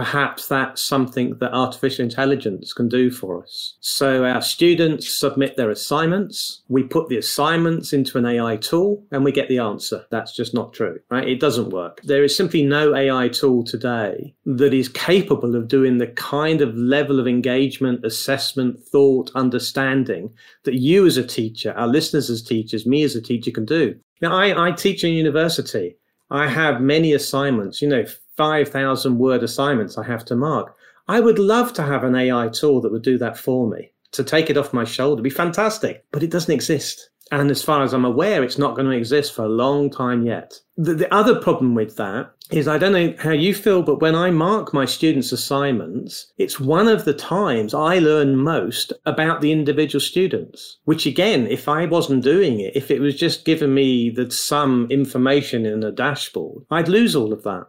perhaps 0.00 0.48
that's 0.48 0.82
something 0.82 1.36
that 1.40 1.52
artificial 1.52 2.02
intelligence 2.02 2.72
can 2.72 2.88
do 2.88 3.10
for 3.10 3.42
us. 3.42 3.76
So 3.80 4.24
our 4.24 4.40
students 4.40 5.12
submit 5.12 5.58
their 5.58 5.68
assignments, 5.68 6.62
we 6.68 6.84
put 6.84 7.10
the 7.10 7.18
assignments 7.18 7.92
into 7.92 8.16
an 8.16 8.24
AI 8.24 8.56
tool 8.56 9.04
and 9.10 9.24
we 9.24 9.30
get 9.30 9.50
the 9.50 9.58
answer. 9.58 10.06
That's 10.10 10.34
just 10.34 10.54
not 10.54 10.72
true, 10.72 11.00
right? 11.10 11.28
It 11.28 11.38
doesn't 11.38 11.68
work. 11.68 12.00
There 12.02 12.24
is 12.24 12.34
simply 12.34 12.62
no 12.62 12.94
AI 12.94 13.28
tool 13.28 13.62
today 13.62 14.34
that 14.46 14.72
is 14.72 14.88
capable 14.88 15.54
of 15.54 15.68
doing 15.68 15.98
the 15.98 16.06
kind 16.06 16.62
of 16.62 16.74
level 16.74 17.20
of 17.20 17.28
engagement, 17.28 18.02
assessment, 18.02 18.82
thought, 18.82 19.30
understanding 19.34 20.32
that 20.64 20.76
you 20.76 21.04
as 21.04 21.18
a 21.18 21.26
teacher, 21.26 21.74
our 21.76 21.88
listeners 21.88 22.30
as 22.30 22.40
teachers, 22.42 22.86
me 22.86 23.02
as 23.02 23.16
a 23.16 23.20
teacher 23.20 23.50
can 23.50 23.66
do. 23.66 24.00
Now, 24.22 24.34
I, 24.34 24.68
I 24.68 24.72
teach 24.72 25.04
in 25.04 25.12
university. 25.12 25.96
I 26.30 26.46
have 26.46 26.80
many 26.80 27.12
assignments, 27.12 27.82
you 27.82 27.88
know, 27.88 28.04
5,000 28.36 29.18
word 29.18 29.42
assignments 29.42 29.98
I 29.98 30.06
have 30.06 30.24
to 30.26 30.36
mark. 30.36 30.74
I 31.08 31.20
would 31.20 31.38
love 31.38 31.72
to 31.74 31.82
have 31.82 32.04
an 32.04 32.14
AI 32.14 32.48
tool 32.48 32.80
that 32.80 32.92
would 32.92 33.02
do 33.02 33.18
that 33.18 33.36
for 33.36 33.68
me. 33.68 33.92
to 34.12 34.24
take 34.24 34.50
it 34.50 34.56
off 34.56 34.72
my 34.72 34.84
shoulder, 34.84 35.22
be 35.22 35.30
fantastic. 35.30 36.04
But 36.10 36.22
it 36.22 36.30
doesn't 36.30 36.52
exist. 36.52 37.09
And 37.30 37.50
as 37.50 37.62
far 37.62 37.84
as 37.84 37.92
I'm 37.92 38.04
aware, 38.04 38.42
it's 38.42 38.58
not 38.58 38.74
going 38.74 38.90
to 38.90 38.96
exist 38.96 39.32
for 39.34 39.44
a 39.44 39.48
long 39.48 39.88
time 39.88 40.26
yet. 40.26 40.60
The, 40.76 40.94
the, 40.94 41.14
other 41.14 41.40
problem 41.40 41.74
with 41.74 41.96
that 41.96 42.30
is 42.50 42.66
I 42.66 42.78
don't 42.78 42.92
know 42.92 43.14
how 43.18 43.30
you 43.30 43.54
feel, 43.54 43.82
but 43.82 44.00
when 44.00 44.16
I 44.16 44.30
mark 44.30 44.74
my 44.74 44.84
students' 44.84 45.30
assignments, 45.30 46.32
it's 46.38 46.58
one 46.58 46.88
of 46.88 47.04
the 47.04 47.14
times 47.14 47.72
I 47.72 47.98
learn 47.98 48.36
most 48.36 48.92
about 49.06 49.40
the 49.40 49.52
individual 49.52 50.00
students, 50.00 50.78
which 50.84 51.06
again, 51.06 51.46
if 51.46 51.68
I 51.68 51.86
wasn't 51.86 52.24
doing 52.24 52.58
it, 52.58 52.74
if 52.74 52.90
it 52.90 53.00
was 53.00 53.14
just 53.14 53.44
giving 53.44 53.74
me 53.74 54.10
the, 54.10 54.30
some 54.30 54.88
information 54.90 55.66
in 55.66 55.84
a 55.84 55.92
dashboard, 55.92 56.64
I'd 56.70 56.88
lose 56.88 57.14
all 57.14 57.32
of 57.32 57.44
that. 57.44 57.66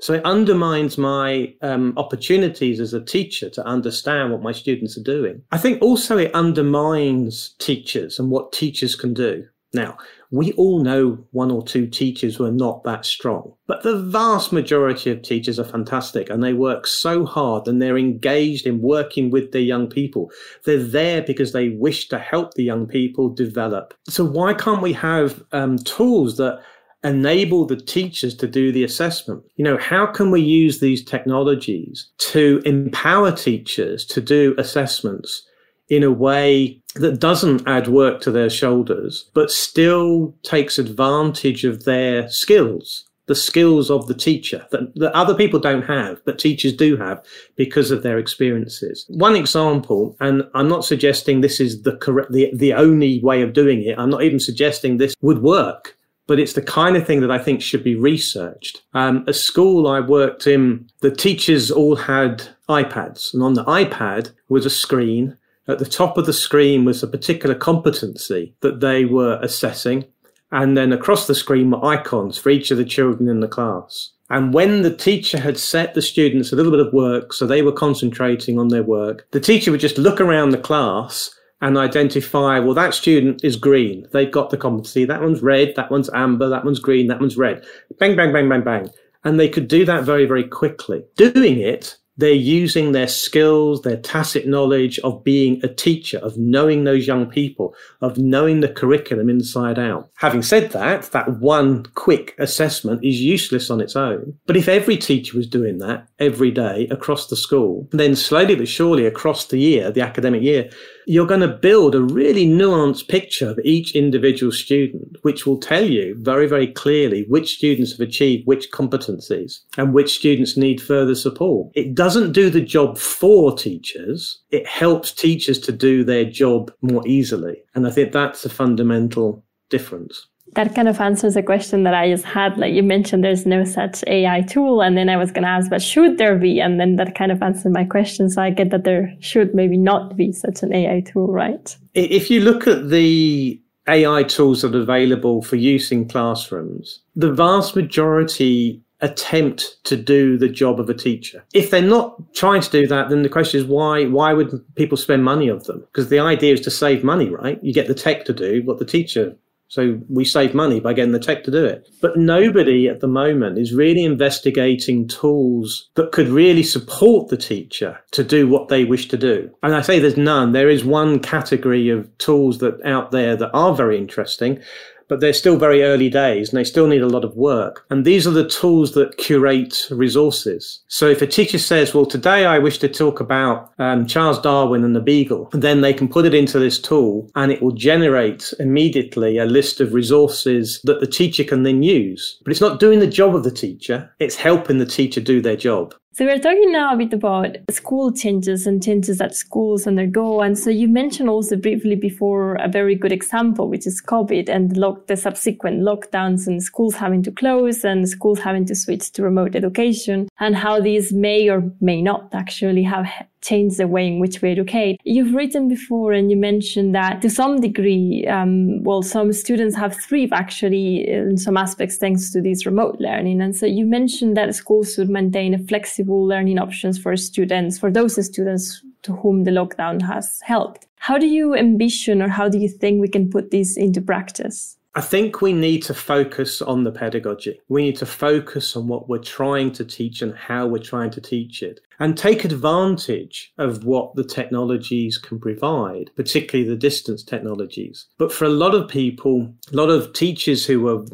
So 0.00 0.14
it 0.14 0.24
undermines 0.24 0.98
my 0.98 1.54
um, 1.62 1.94
opportunities 1.96 2.80
as 2.80 2.92
a 2.92 3.04
teacher 3.04 3.48
to 3.50 3.66
understand 3.66 4.30
what 4.30 4.42
my 4.42 4.52
students 4.52 4.96
are 4.98 5.02
doing. 5.02 5.42
I 5.52 5.58
think 5.58 5.80
also 5.80 6.18
it 6.18 6.34
undermines 6.34 7.54
teachers 7.58 8.18
and 8.18 8.30
what 8.30 8.52
teachers 8.52 8.94
can 8.94 9.14
do. 9.14 9.46
Now, 9.72 9.98
we 10.30 10.52
all 10.52 10.82
know 10.82 11.24
one 11.32 11.50
or 11.50 11.62
two 11.62 11.86
teachers 11.86 12.36
who 12.36 12.44
are 12.44 12.52
not 12.52 12.82
that 12.84 13.04
strong, 13.04 13.52
but 13.66 13.82
the 13.82 13.98
vast 13.98 14.52
majority 14.52 15.10
of 15.10 15.22
teachers 15.22 15.58
are 15.58 15.64
fantastic 15.64 16.30
and 16.30 16.42
they 16.42 16.52
work 16.52 16.86
so 16.86 17.26
hard 17.26 17.68
and 17.68 17.80
they're 17.80 17.98
engaged 17.98 18.66
in 18.66 18.80
working 18.80 19.30
with 19.30 19.52
their 19.52 19.62
young 19.62 19.86
people. 19.88 20.30
They're 20.64 20.82
there 20.82 21.22
because 21.22 21.52
they 21.52 21.70
wish 21.70 22.08
to 22.08 22.18
help 22.18 22.54
the 22.54 22.64
young 22.64 22.86
people 22.86 23.28
develop. 23.28 23.92
So 24.08 24.24
why 24.24 24.54
can't 24.54 24.82
we 24.82 24.94
have 24.94 25.42
um, 25.52 25.78
tools 25.78 26.38
that 26.38 26.62
enable 27.04 27.66
the 27.66 27.76
teachers 27.76 28.34
to 28.36 28.46
do 28.46 28.72
the 28.72 28.84
assessment. 28.84 29.44
You 29.56 29.64
know, 29.64 29.78
how 29.78 30.06
can 30.06 30.30
we 30.30 30.40
use 30.40 30.80
these 30.80 31.04
technologies 31.04 32.08
to 32.18 32.60
empower 32.64 33.32
teachers 33.32 34.04
to 34.06 34.20
do 34.20 34.54
assessments 34.58 35.46
in 35.88 36.02
a 36.02 36.10
way 36.10 36.82
that 36.96 37.20
doesn't 37.20 37.66
add 37.68 37.88
work 37.88 38.20
to 38.22 38.30
their 38.30 38.50
shoulders, 38.50 39.30
but 39.34 39.50
still 39.50 40.34
takes 40.42 40.78
advantage 40.78 41.64
of 41.64 41.84
their 41.84 42.28
skills? 42.28 43.06
the 43.26 43.34
skills 43.34 43.90
of 43.90 44.06
the 44.06 44.14
teacher 44.14 44.64
that, 44.70 44.92
that 44.94 45.12
other 45.12 45.34
people 45.34 45.58
don't 45.58 45.82
have, 45.82 46.24
but 46.24 46.38
teachers 46.38 46.72
do 46.72 46.96
have 46.96 47.22
because 47.56 47.90
of 47.90 48.02
their 48.02 48.18
experiences. 48.18 49.04
One 49.08 49.36
example, 49.36 50.16
and 50.20 50.42
I'm 50.54 50.68
not 50.68 50.84
suggesting 50.84 51.40
this 51.40 51.60
is 51.60 51.82
the 51.82 51.96
correct, 51.96 52.32
the, 52.32 52.50
the 52.54 52.72
only 52.74 53.20
way 53.22 53.42
of 53.42 53.52
doing 53.52 53.82
it. 53.82 53.98
I'm 53.98 54.10
not 54.10 54.22
even 54.22 54.40
suggesting 54.40 54.96
this 54.96 55.14
would 55.20 55.42
work, 55.42 55.95
but 56.26 56.38
it's 56.38 56.54
the 56.54 56.62
kind 56.62 56.96
of 56.96 57.06
thing 57.06 57.20
that 57.20 57.30
I 57.30 57.38
think 57.38 57.62
should 57.62 57.84
be 57.84 57.94
researched. 57.94 58.82
Um, 58.94 59.24
a 59.26 59.32
school 59.32 59.86
I 59.86 60.00
worked 60.00 60.46
in, 60.46 60.88
the 61.00 61.10
teachers 61.10 61.70
all 61.70 61.96
had 61.96 62.48
iPads, 62.68 63.32
and 63.32 63.42
on 63.42 63.54
the 63.54 63.64
iPad 63.64 64.32
was 64.48 64.66
a 64.66 64.70
screen. 64.70 65.36
At 65.68 65.78
the 65.78 65.84
top 65.84 66.16
of 66.16 66.26
the 66.26 66.32
screen 66.32 66.84
was 66.84 67.02
a 67.02 67.08
particular 67.08 67.54
competency 67.54 68.54
that 68.60 68.80
they 68.80 69.04
were 69.04 69.38
assessing. 69.42 70.04
And 70.52 70.76
then 70.76 70.92
across 70.92 71.26
the 71.26 71.34
screen 71.34 71.70
were 71.70 71.84
icons 71.84 72.38
for 72.38 72.50
each 72.50 72.70
of 72.70 72.78
the 72.78 72.84
children 72.84 73.28
in 73.28 73.40
the 73.40 73.48
class. 73.48 74.12
And 74.30 74.52
when 74.52 74.82
the 74.82 74.94
teacher 74.94 75.38
had 75.38 75.58
set 75.58 75.94
the 75.94 76.02
students 76.02 76.52
a 76.52 76.56
little 76.56 76.72
bit 76.72 76.84
of 76.84 76.92
work, 76.92 77.32
so 77.32 77.46
they 77.46 77.62
were 77.62 77.72
concentrating 77.72 78.58
on 78.58 78.68
their 78.68 78.82
work, 78.82 79.26
the 79.30 79.40
teacher 79.40 79.70
would 79.70 79.80
just 79.80 79.98
look 79.98 80.20
around 80.20 80.50
the 80.50 80.58
class 80.58 81.35
and 81.60 81.78
identify, 81.78 82.58
well, 82.58 82.74
that 82.74 82.94
student 82.94 83.42
is 83.42 83.56
green. 83.56 84.06
They've 84.12 84.30
got 84.30 84.50
the 84.50 84.56
competency. 84.56 85.04
That 85.04 85.22
one's 85.22 85.42
red. 85.42 85.74
That 85.76 85.90
one's 85.90 86.10
amber. 86.14 86.48
That 86.48 86.64
one's 86.64 86.80
green. 86.80 87.06
That 87.06 87.20
one's 87.20 87.36
red. 87.36 87.64
Bang, 87.98 88.16
bang, 88.16 88.32
bang, 88.32 88.48
bang, 88.48 88.62
bang. 88.62 88.90
And 89.24 89.40
they 89.40 89.48
could 89.48 89.66
do 89.66 89.84
that 89.86 90.04
very, 90.04 90.26
very 90.26 90.44
quickly. 90.44 91.02
Doing 91.16 91.58
it 91.58 91.96
they're 92.18 92.32
using 92.32 92.92
their 92.92 93.08
skills, 93.08 93.82
their 93.82 93.98
tacit 93.98 94.46
knowledge 94.46 94.98
of 95.00 95.22
being 95.22 95.60
a 95.62 95.68
teacher, 95.68 96.18
of 96.18 96.38
knowing 96.38 96.84
those 96.84 97.06
young 97.06 97.26
people, 97.26 97.74
of 98.00 98.16
knowing 98.16 98.60
the 98.60 98.68
curriculum 98.68 99.28
inside 99.28 99.78
out. 99.78 100.10
Having 100.16 100.42
said 100.42 100.70
that, 100.70 101.02
that 101.12 101.38
one 101.38 101.84
quick 101.94 102.34
assessment 102.38 103.04
is 103.04 103.20
useless 103.20 103.70
on 103.70 103.80
its 103.80 103.96
own. 103.96 104.38
But 104.46 104.56
if 104.56 104.68
every 104.68 104.96
teacher 104.96 105.36
was 105.36 105.46
doing 105.46 105.78
that 105.78 106.08
every 106.18 106.50
day 106.50 106.88
across 106.90 107.26
the 107.26 107.36
school, 107.36 107.88
then 107.92 108.16
slowly 108.16 108.54
but 108.54 108.68
surely 108.68 109.06
across 109.06 109.46
the 109.46 109.58
year, 109.58 109.90
the 109.90 110.00
academic 110.00 110.42
year, 110.42 110.70
you're 111.06 111.26
going 111.26 111.40
to 111.40 111.48
build 111.48 111.94
a 111.94 112.02
really 112.02 112.46
nuanced 112.46 113.08
picture 113.08 113.48
of 113.48 113.60
each 113.64 113.94
individual 113.94 114.50
student, 114.50 115.16
which 115.22 115.46
will 115.46 115.58
tell 115.58 115.84
you 115.84 116.16
very, 116.18 116.48
very 116.48 116.66
clearly 116.66 117.24
which 117.28 117.54
students 117.54 117.92
have 117.92 118.00
achieved 118.00 118.46
which 118.46 118.72
competencies 118.72 119.60
and 119.78 119.94
which 119.94 120.16
students 120.16 120.56
need 120.56 120.82
further 120.82 121.14
support. 121.14 121.70
It 121.74 121.94
doesn't 121.94 122.32
do 122.32 122.50
the 122.50 122.60
job 122.60 122.98
for 122.98 123.56
teachers. 123.56 124.42
It 124.50 124.66
helps 124.66 125.12
teachers 125.12 125.60
to 125.60 125.72
do 125.72 126.02
their 126.02 126.24
job 126.24 126.72
more 126.82 127.06
easily. 127.06 127.62
And 127.76 127.86
I 127.86 127.90
think 127.90 128.10
that's 128.10 128.44
a 128.44 128.50
fundamental 128.50 129.44
difference 129.70 130.26
that 130.54 130.74
kind 130.74 130.88
of 130.88 131.00
answers 131.00 131.36
a 131.36 131.42
question 131.42 131.82
that 131.82 131.94
I 131.94 132.10
just 132.10 132.24
had. 132.24 132.56
Like 132.56 132.72
you 132.72 132.82
mentioned, 132.82 133.22
there's 133.22 133.46
no 133.46 133.64
such 133.64 134.02
AI 134.06 134.42
tool. 134.42 134.80
And 134.80 134.96
then 134.96 135.08
I 135.08 135.16
was 135.16 135.30
going 135.30 135.42
to 135.42 135.48
ask, 135.48 135.68
but 135.68 135.82
should 135.82 136.18
there 136.18 136.36
be? 136.36 136.60
And 136.60 136.80
then 136.80 136.96
that 136.96 137.14
kind 137.14 137.30
of 137.30 137.42
answered 137.42 137.72
my 137.72 137.84
question. 137.84 138.30
So 138.30 138.42
I 138.42 138.50
get 138.50 138.70
that 138.70 138.84
there 138.84 139.12
should 139.20 139.54
maybe 139.54 139.76
not 139.76 140.16
be 140.16 140.32
such 140.32 140.62
an 140.62 140.74
AI 140.74 141.00
tool, 141.00 141.28
right? 141.28 141.76
If 141.94 142.30
you 142.30 142.40
look 142.40 142.66
at 142.66 142.88
the 142.88 143.60
AI 143.88 144.22
tools 144.22 144.62
that 144.62 144.74
are 144.74 144.80
available 144.80 145.42
for 145.42 145.56
use 145.56 145.92
in 145.92 146.08
classrooms, 146.08 147.00
the 147.14 147.32
vast 147.32 147.76
majority 147.76 148.82
attempt 149.00 149.76
to 149.84 149.94
do 149.94 150.38
the 150.38 150.48
job 150.48 150.80
of 150.80 150.88
a 150.88 150.94
teacher. 150.94 151.44
If 151.52 151.70
they're 151.70 151.82
not 151.82 152.34
trying 152.34 152.62
to 152.62 152.70
do 152.70 152.86
that, 152.86 153.10
then 153.10 153.22
the 153.22 153.28
question 153.28 153.60
is 153.60 153.66
why 153.66 154.06
why 154.06 154.32
would 154.32 154.64
people 154.74 154.96
spend 154.96 155.22
money 155.22 155.50
on 155.50 155.58
them? 155.58 155.80
Because 155.80 156.08
the 156.08 156.18
idea 156.18 156.54
is 156.54 156.62
to 156.62 156.70
save 156.70 157.04
money, 157.04 157.28
right? 157.28 157.62
You 157.62 157.74
get 157.74 157.88
the 157.88 157.94
tech 157.94 158.24
to 158.24 158.32
do 158.32 158.62
what 158.64 158.78
the 158.78 158.86
teacher 158.86 159.36
so 159.68 160.00
we 160.08 160.24
save 160.24 160.54
money 160.54 160.80
by 160.80 160.92
getting 160.92 161.12
the 161.12 161.18
tech 161.18 161.44
to 161.44 161.50
do 161.50 161.64
it. 161.64 161.88
But 162.00 162.16
nobody 162.16 162.88
at 162.88 163.00
the 163.00 163.08
moment 163.08 163.58
is 163.58 163.74
really 163.74 164.04
investigating 164.04 165.08
tools 165.08 165.88
that 165.94 166.12
could 166.12 166.28
really 166.28 166.62
support 166.62 167.28
the 167.28 167.36
teacher 167.36 167.98
to 168.12 168.22
do 168.22 168.48
what 168.48 168.68
they 168.68 168.84
wish 168.84 169.08
to 169.08 169.16
do. 169.16 169.50
And 169.62 169.74
I 169.74 169.80
say 169.80 169.98
there's 169.98 170.16
none. 170.16 170.52
There 170.52 170.70
is 170.70 170.84
one 170.84 171.18
category 171.18 171.88
of 171.88 172.16
tools 172.18 172.58
that 172.58 172.80
out 172.84 173.10
there 173.10 173.36
that 173.36 173.50
are 173.52 173.74
very 173.74 173.98
interesting 173.98 174.62
but 175.08 175.20
they're 175.20 175.32
still 175.32 175.56
very 175.56 175.82
early 175.82 176.08
days 176.08 176.48
and 176.48 176.58
they 176.58 176.64
still 176.64 176.86
need 176.86 177.02
a 177.02 177.08
lot 177.08 177.24
of 177.24 177.36
work. 177.36 177.84
And 177.90 178.04
these 178.04 178.26
are 178.26 178.32
the 178.32 178.48
tools 178.48 178.92
that 178.92 179.16
curate 179.16 179.86
resources. 179.90 180.80
So 180.88 181.08
if 181.08 181.22
a 181.22 181.26
teacher 181.26 181.58
says, 181.58 181.94
well, 181.94 182.06
today 182.06 182.46
I 182.46 182.58
wish 182.58 182.78
to 182.78 182.88
talk 182.88 183.20
about 183.20 183.72
um, 183.78 184.06
Charles 184.06 184.40
Darwin 184.40 184.84
and 184.84 184.94
the 184.94 185.00
beagle, 185.00 185.48
then 185.52 185.80
they 185.80 185.94
can 185.94 186.08
put 186.08 186.26
it 186.26 186.34
into 186.34 186.58
this 186.58 186.80
tool 186.80 187.30
and 187.34 187.52
it 187.52 187.62
will 187.62 187.72
generate 187.72 188.52
immediately 188.58 189.38
a 189.38 189.44
list 189.44 189.80
of 189.80 189.94
resources 189.94 190.80
that 190.84 191.00
the 191.00 191.06
teacher 191.06 191.44
can 191.44 191.62
then 191.62 191.82
use. 191.82 192.38
But 192.44 192.50
it's 192.50 192.60
not 192.60 192.80
doing 192.80 193.00
the 193.00 193.06
job 193.06 193.34
of 193.34 193.44
the 193.44 193.50
teacher. 193.50 194.10
It's 194.18 194.36
helping 194.36 194.78
the 194.78 194.86
teacher 194.86 195.20
do 195.20 195.40
their 195.40 195.56
job. 195.56 195.94
So 196.16 196.24
we're 196.24 196.38
talking 196.38 196.72
now 196.72 196.94
a 196.94 196.96
bit 196.96 197.12
about 197.12 197.58
school 197.70 198.10
changes 198.10 198.66
and 198.66 198.82
changes 198.82 199.18
that 199.18 199.34
schools 199.34 199.86
undergo. 199.86 200.40
And 200.40 200.58
so 200.58 200.70
you 200.70 200.88
mentioned 200.88 201.28
also 201.28 201.56
briefly 201.56 201.94
before 201.94 202.54
a 202.54 202.68
very 202.68 202.94
good 202.94 203.12
example, 203.12 203.68
which 203.68 203.86
is 203.86 204.00
COVID 204.00 204.48
and 204.48 204.70
the, 204.70 205.02
the 205.08 205.16
subsequent 205.18 205.82
lockdowns 205.82 206.46
and 206.46 206.62
schools 206.62 206.94
having 206.94 207.22
to 207.24 207.30
close 207.30 207.84
and 207.84 208.08
schools 208.08 208.38
having 208.38 208.64
to 208.64 208.74
switch 208.74 209.12
to 209.12 209.22
remote 209.22 209.54
education 209.54 210.26
and 210.40 210.56
how 210.56 210.80
these 210.80 211.12
may 211.12 211.50
or 211.50 211.70
may 211.82 212.00
not 212.00 212.30
actually 212.32 212.84
have 212.84 213.06
change 213.46 213.76
the 213.76 213.86
way 213.86 214.06
in 214.06 214.18
which 214.18 214.42
we 214.42 214.50
educate. 214.50 215.00
You've 215.04 215.34
written 215.34 215.68
before 215.68 216.12
and 216.12 216.30
you 216.30 216.36
mentioned 216.36 216.94
that 216.94 217.22
to 217.22 217.30
some 217.30 217.60
degree, 217.60 218.26
um, 218.26 218.82
well, 218.82 219.02
some 219.02 219.32
students 219.32 219.76
have 219.76 219.94
thrived 219.94 220.32
actually 220.32 221.08
in 221.08 221.36
some 221.36 221.56
aspects 221.56 221.96
thanks 221.96 222.32
to 222.32 222.40
this 222.40 222.66
remote 222.66 222.96
learning. 222.98 223.40
And 223.40 223.54
so 223.54 223.66
you 223.66 223.86
mentioned 223.86 224.36
that 224.36 224.54
schools 224.54 224.94
should 224.94 225.10
maintain 225.10 225.54
a 225.54 225.58
flexible 225.58 226.26
learning 226.26 226.58
options 226.58 226.98
for 226.98 227.16
students, 227.16 227.78
for 227.78 227.90
those 227.90 228.24
students 228.24 228.82
to 229.02 229.12
whom 229.12 229.44
the 229.44 229.50
lockdown 229.50 230.02
has 230.02 230.40
helped. 230.42 230.86
How 230.96 231.18
do 231.18 231.26
you 231.26 231.54
envision 231.54 232.20
or 232.20 232.28
how 232.28 232.48
do 232.48 232.58
you 232.58 232.68
think 232.68 233.00
we 233.00 233.08
can 233.08 233.30
put 233.30 233.50
this 233.50 233.76
into 233.76 234.00
practice? 234.00 234.76
I 234.96 235.02
think 235.02 235.42
we 235.42 235.52
need 235.52 235.82
to 235.82 235.94
focus 235.94 236.62
on 236.62 236.84
the 236.84 236.90
pedagogy. 236.90 237.60
We 237.68 237.82
need 237.82 237.96
to 237.98 238.06
focus 238.06 238.74
on 238.76 238.88
what 238.88 239.10
we're 239.10 239.18
trying 239.18 239.72
to 239.72 239.84
teach 239.84 240.22
and 240.22 240.34
how 240.34 240.66
we're 240.66 240.82
trying 240.82 241.10
to 241.10 241.20
teach 241.20 241.62
it 241.62 241.80
and 241.98 242.16
take 242.16 242.44
advantage 242.44 243.52
of 243.58 243.84
what 243.84 244.14
the 244.14 244.24
technologies 244.24 245.18
can 245.18 245.38
provide, 245.38 246.10
particularly 246.16 246.68
the 246.68 246.76
distance 246.76 247.22
technologies. 247.22 248.06
But 248.18 248.32
for 248.32 248.44
a 248.44 248.50
lot 248.50 248.74
of 248.74 248.88
people, 248.88 249.52
a 249.72 249.76
lot 249.76 249.90
of 249.90 250.12
teachers 250.12 250.66
who 250.66 250.80
were, 250.80 251.04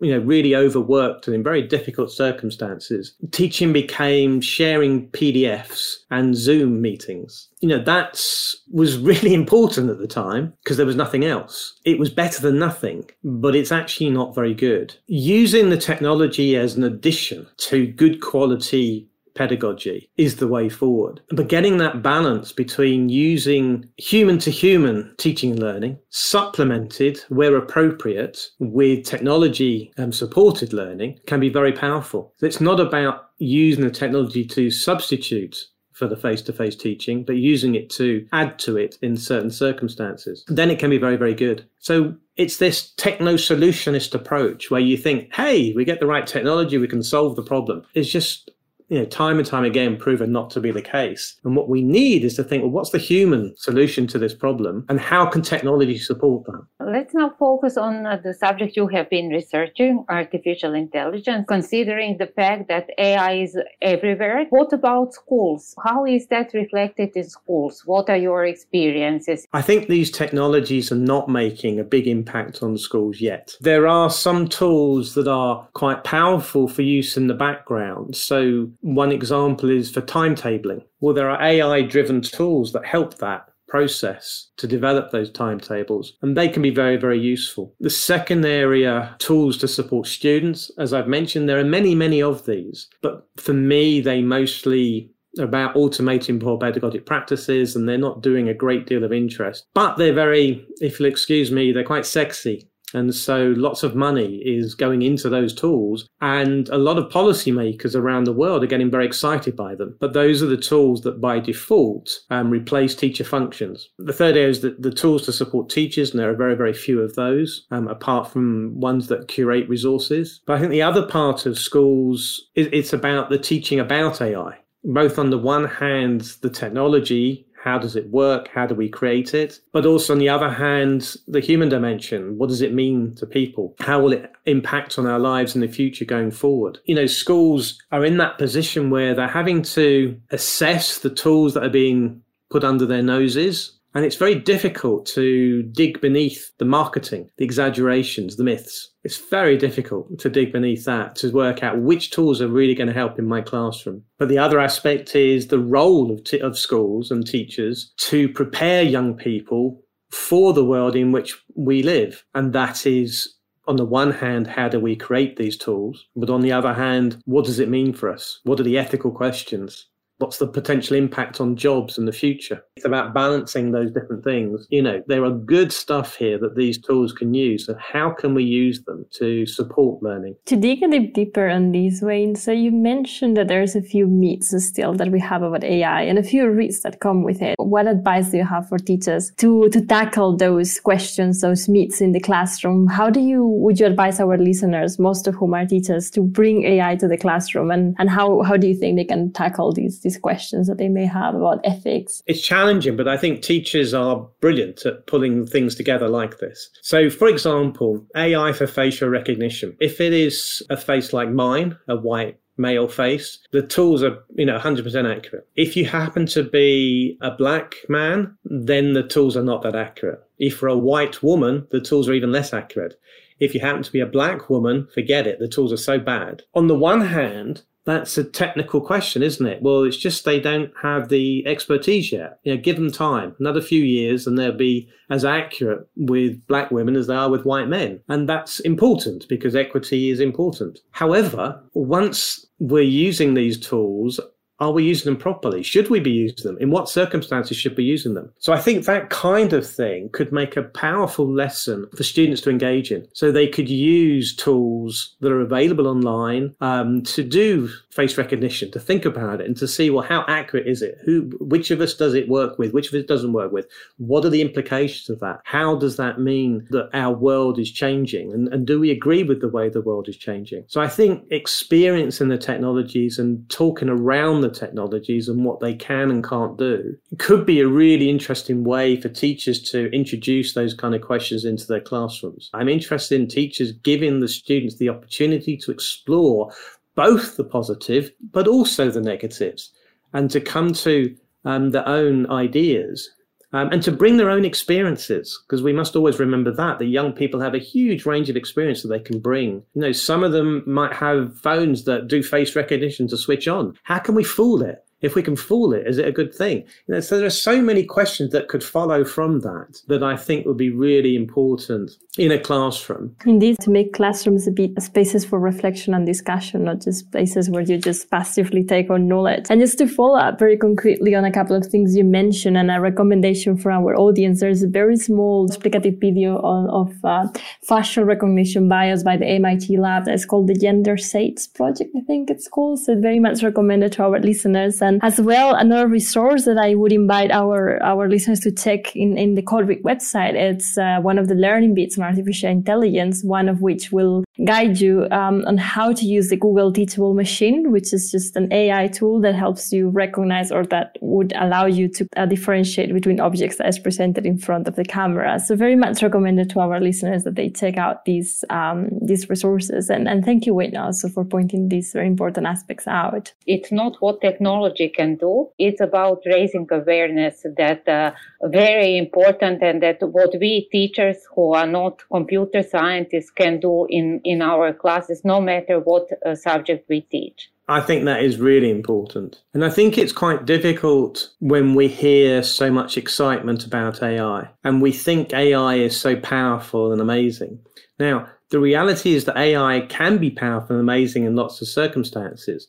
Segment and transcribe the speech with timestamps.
[0.00, 6.80] you know, really overworked and in very difficult circumstances, teaching became sharing PDFs and Zoom
[6.80, 7.48] meetings.
[7.60, 8.24] You know, that
[8.72, 11.78] was really important at the time because there was nothing else.
[11.84, 14.94] It was better than nothing, but it's actually not very good.
[15.06, 21.20] Using the technology as an addition to good quality pedagogy is the way forward.
[21.30, 28.48] But getting that balance between using human to human teaching and learning, supplemented where appropriate
[28.58, 32.34] with technology um, supported learning, can be very powerful.
[32.40, 35.66] It's not about using the technology to substitute
[36.00, 39.50] for the face to face teaching, but using it to add to it in certain
[39.50, 41.68] circumstances, then it can be very, very good.
[41.78, 46.78] So it's this techno solutionist approach where you think, hey, we get the right technology,
[46.78, 47.82] we can solve the problem.
[47.92, 48.50] It's just
[48.90, 51.36] you know, time and time again proven not to be the case.
[51.44, 54.84] And what we need is to think, well, what's the human solution to this problem
[54.88, 56.66] and how can technology support that?
[56.84, 62.26] Let's now focus on uh, the subject you have been researching, artificial intelligence, considering the
[62.26, 64.46] fact that AI is everywhere.
[64.50, 65.74] What about schools?
[65.84, 67.82] How is that reflected in schools?
[67.86, 69.46] What are your experiences?
[69.52, 73.54] I think these technologies are not making a big impact on schools yet.
[73.60, 78.16] There are some tools that are quite powerful for use in the background.
[78.16, 80.82] So one example is for timetabling.
[81.00, 86.36] Well, there are AI driven tools that help that process to develop those timetables and
[86.36, 87.72] they can be very very useful.
[87.78, 92.46] The second area tools to support students as i've mentioned there are many many of
[92.46, 98.48] these but for me they mostly about automating poor pedagogic practices and they're not doing
[98.48, 99.66] a great deal of interest.
[99.74, 104.36] But they're very if you'll excuse me they're quite sexy and so lots of money
[104.36, 106.08] is going into those tools.
[106.20, 109.96] And a lot of policymakers around the world are getting very excited by them.
[110.00, 113.88] But those are the tools that by default um, replace teacher functions.
[113.98, 116.72] The third area is that the tools to support teachers, and there are very, very
[116.72, 120.40] few of those, um, apart from ones that curate resources.
[120.46, 125.18] But I think the other part of schools, it's about the teaching about AI both
[125.18, 128.48] on the one hand, the technology how does it work?
[128.48, 129.60] How do we create it?
[129.72, 132.38] But also, on the other hand, the human dimension.
[132.38, 133.74] What does it mean to people?
[133.80, 136.78] How will it impact on our lives in the future going forward?
[136.84, 141.64] You know, schools are in that position where they're having to assess the tools that
[141.64, 147.30] are being put under their noses and it's very difficult to dig beneath the marketing,
[147.38, 148.90] the exaggerations, the myths.
[149.02, 152.88] It's very difficult to dig beneath that to work out which tools are really going
[152.88, 154.04] to help in my classroom.
[154.18, 158.82] But the other aspect is the role of, t- of schools and teachers to prepare
[158.82, 162.24] young people for the world in which we live.
[162.34, 166.06] And that is on the one hand, how do we create these tools?
[166.16, 168.40] But on the other hand, what does it mean for us?
[168.42, 169.86] What are the ethical questions?
[170.20, 172.62] What's the potential impact on jobs in the future?
[172.76, 174.66] It's about balancing those different things.
[174.70, 177.66] You know, there are good stuff here that these tools can use.
[177.66, 180.36] So how can we use them to support learning?
[180.46, 184.06] To dig a bit deeper on these, Wayne, so you mentioned that there's a few
[184.06, 187.54] myths still that we have about AI and a few risks that come with it.
[187.58, 192.12] What advice do you have for teachers to, to tackle those questions, those myths in
[192.12, 192.86] the classroom?
[192.86, 196.64] How do you, would you advise our listeners, most of whom are teachers, to bring
[196.64, 199.98] AI to the classroom and, and how, how do you think they can tackle these
[200.18, 202.22] questions that they may have about ethics.
[202.26, 206.68] It's challenging, but I think teachers are brilliant at pulling things together like this.
[206.82, 209.76] So, for example, AI for facial recognition.
[209.80, 214.44] If it is a face like mine, a white male face, the tools are, you
[214.44, 215.48] know, 100% accurate.
[215.56, 220.22] If you happen to be a black man, then the tools are not that accurate.
[220.38, 223.00] If you're a white woman, the tools are even less accurate.
[223.40, 225.38] If you happen to be a black woman, forget it.
[225.38, 226.42] The tools are so bad.
[226.54, 229.62] On the one hand, that's a technical question, isn't it?
[229.62, 232.38] Well, it's just they don't have the expertise yet.
[232.44, 236.70] You know, give them time, another few years, and they'll be as accurate with black
[236.70, 238.00] women as they are with white men.
[238.08, 240.78] And that's important because equity is important.
[240.92, 244.20] However, once we're using these tools,
[244.60, 245.62] are we using them properly?
[245.62, 246.58] Should we be using them?
[246.60, 248.30] In what circumstances should we be using them?
[248.38, 252.50] So I think that kind of thing could make a powerful lesson for students to
[252.50, 253.08] engage in.
[253.14, 258.78] So they could use tools that are available online um, to do face recognition, to
[258.78, 260.98] think about it and to see, well, how accurate is it?
[261.04, 262.72] Who, which of us does it work with?
[262.72, 263.66] Which of us doesn't work with?
[263.96, 265.40] What are the implications of that?
[265.44, 268.32] How does that mean that our world is changing?
[268.32, 270.64] And, and do we agree with the way the world is changing?
[270.68, 275.74] So I think experience in the technologies and talking around the technologies and what they
[275.74, 276.96] can and can't do.
[277.18, 281.66] Could be a really interesting way for teachers to introduce those kind of questions into
[281.66, 282.50] their classrooms.
[282.52, 286.52] I'm interested in teachers giving the students the opportunity to explore
[286.94, 289.72] both the positive but also the negatives
[290.12, 293.10] and to come to um, their own ideas
[293.52, 297.12] um, and to bring their own experiences because we must always remember that the young
[297.12, 299.62] people have a huge range of experience that they can bring.
[299.74, 303.74] You know some of them might have phones that do face recognition to switch on.
[303.82, 306.58] How can we fool it If we can fool it, is it a good thing?
[306.86, 310.16] You know, so there are so many questions that could follow from that that I
[310.16, 313.16] think would be really important in a classroom.
[313.24, 317.62] Indeed, to make classrooms a bit spaces for reflection and discussion, not just places where
[317.62, 319.46] you just passively take on knowledge.
[319.48, 322.70] And just to follow up very concretely on a couple of things you mentioned and
[322.70, 327.26] a recommendation for our audience, there's a very small explicative video on, of uh,
[327.62, 332.28] facial recognition bias by the MIT lab that's called the Gender Shades project, I think
[332.28, 332.80] it's called.
[332.80, 334.82] So very much recommended to our listeners.
[334.82, 339.16] And as well, another resource that I would invite our, our listeners to check in,
[339.16, 340.34] in the Week website.
[340.34, 344.80] It's uh, one of the learning bits on artificial intelligence, one of which will guide
[344.80, 348.88] you um, on how to use the Google Teachable Machine, which is just an AI
[348.88, 353.60] tool that helps you recognize or that would allow you to uh, differentiate between objects
[353.60, 355.38] as presented in front of the camera.
[355.38, 359.90] So very much recommended to our listeners that they check out these um, these resources.
[359.90, 363.32] And, and thank you, Whitney, also for pointing these very important aspects out.
[363.46, 365.50] It's not what technology can do.
[365.58, 368.12] It's about raising awareness that uh,
[368.44, 374.20] very important and that what we teachers who are not computer scientists can do in,
[374.24, 377.50] in our classes, no matter what uh, subject we teach.
[377.70, 379.40] I think that is really important.
[379.54, 384.82] And I think it's quite difficult when we hear so much excitement about AI and
[384.82, 387.60] we think AI is so powerful and amazing.
[388.00, 392.66] Now, the reality is that AI can be powerful and amazing in lots of circumstances.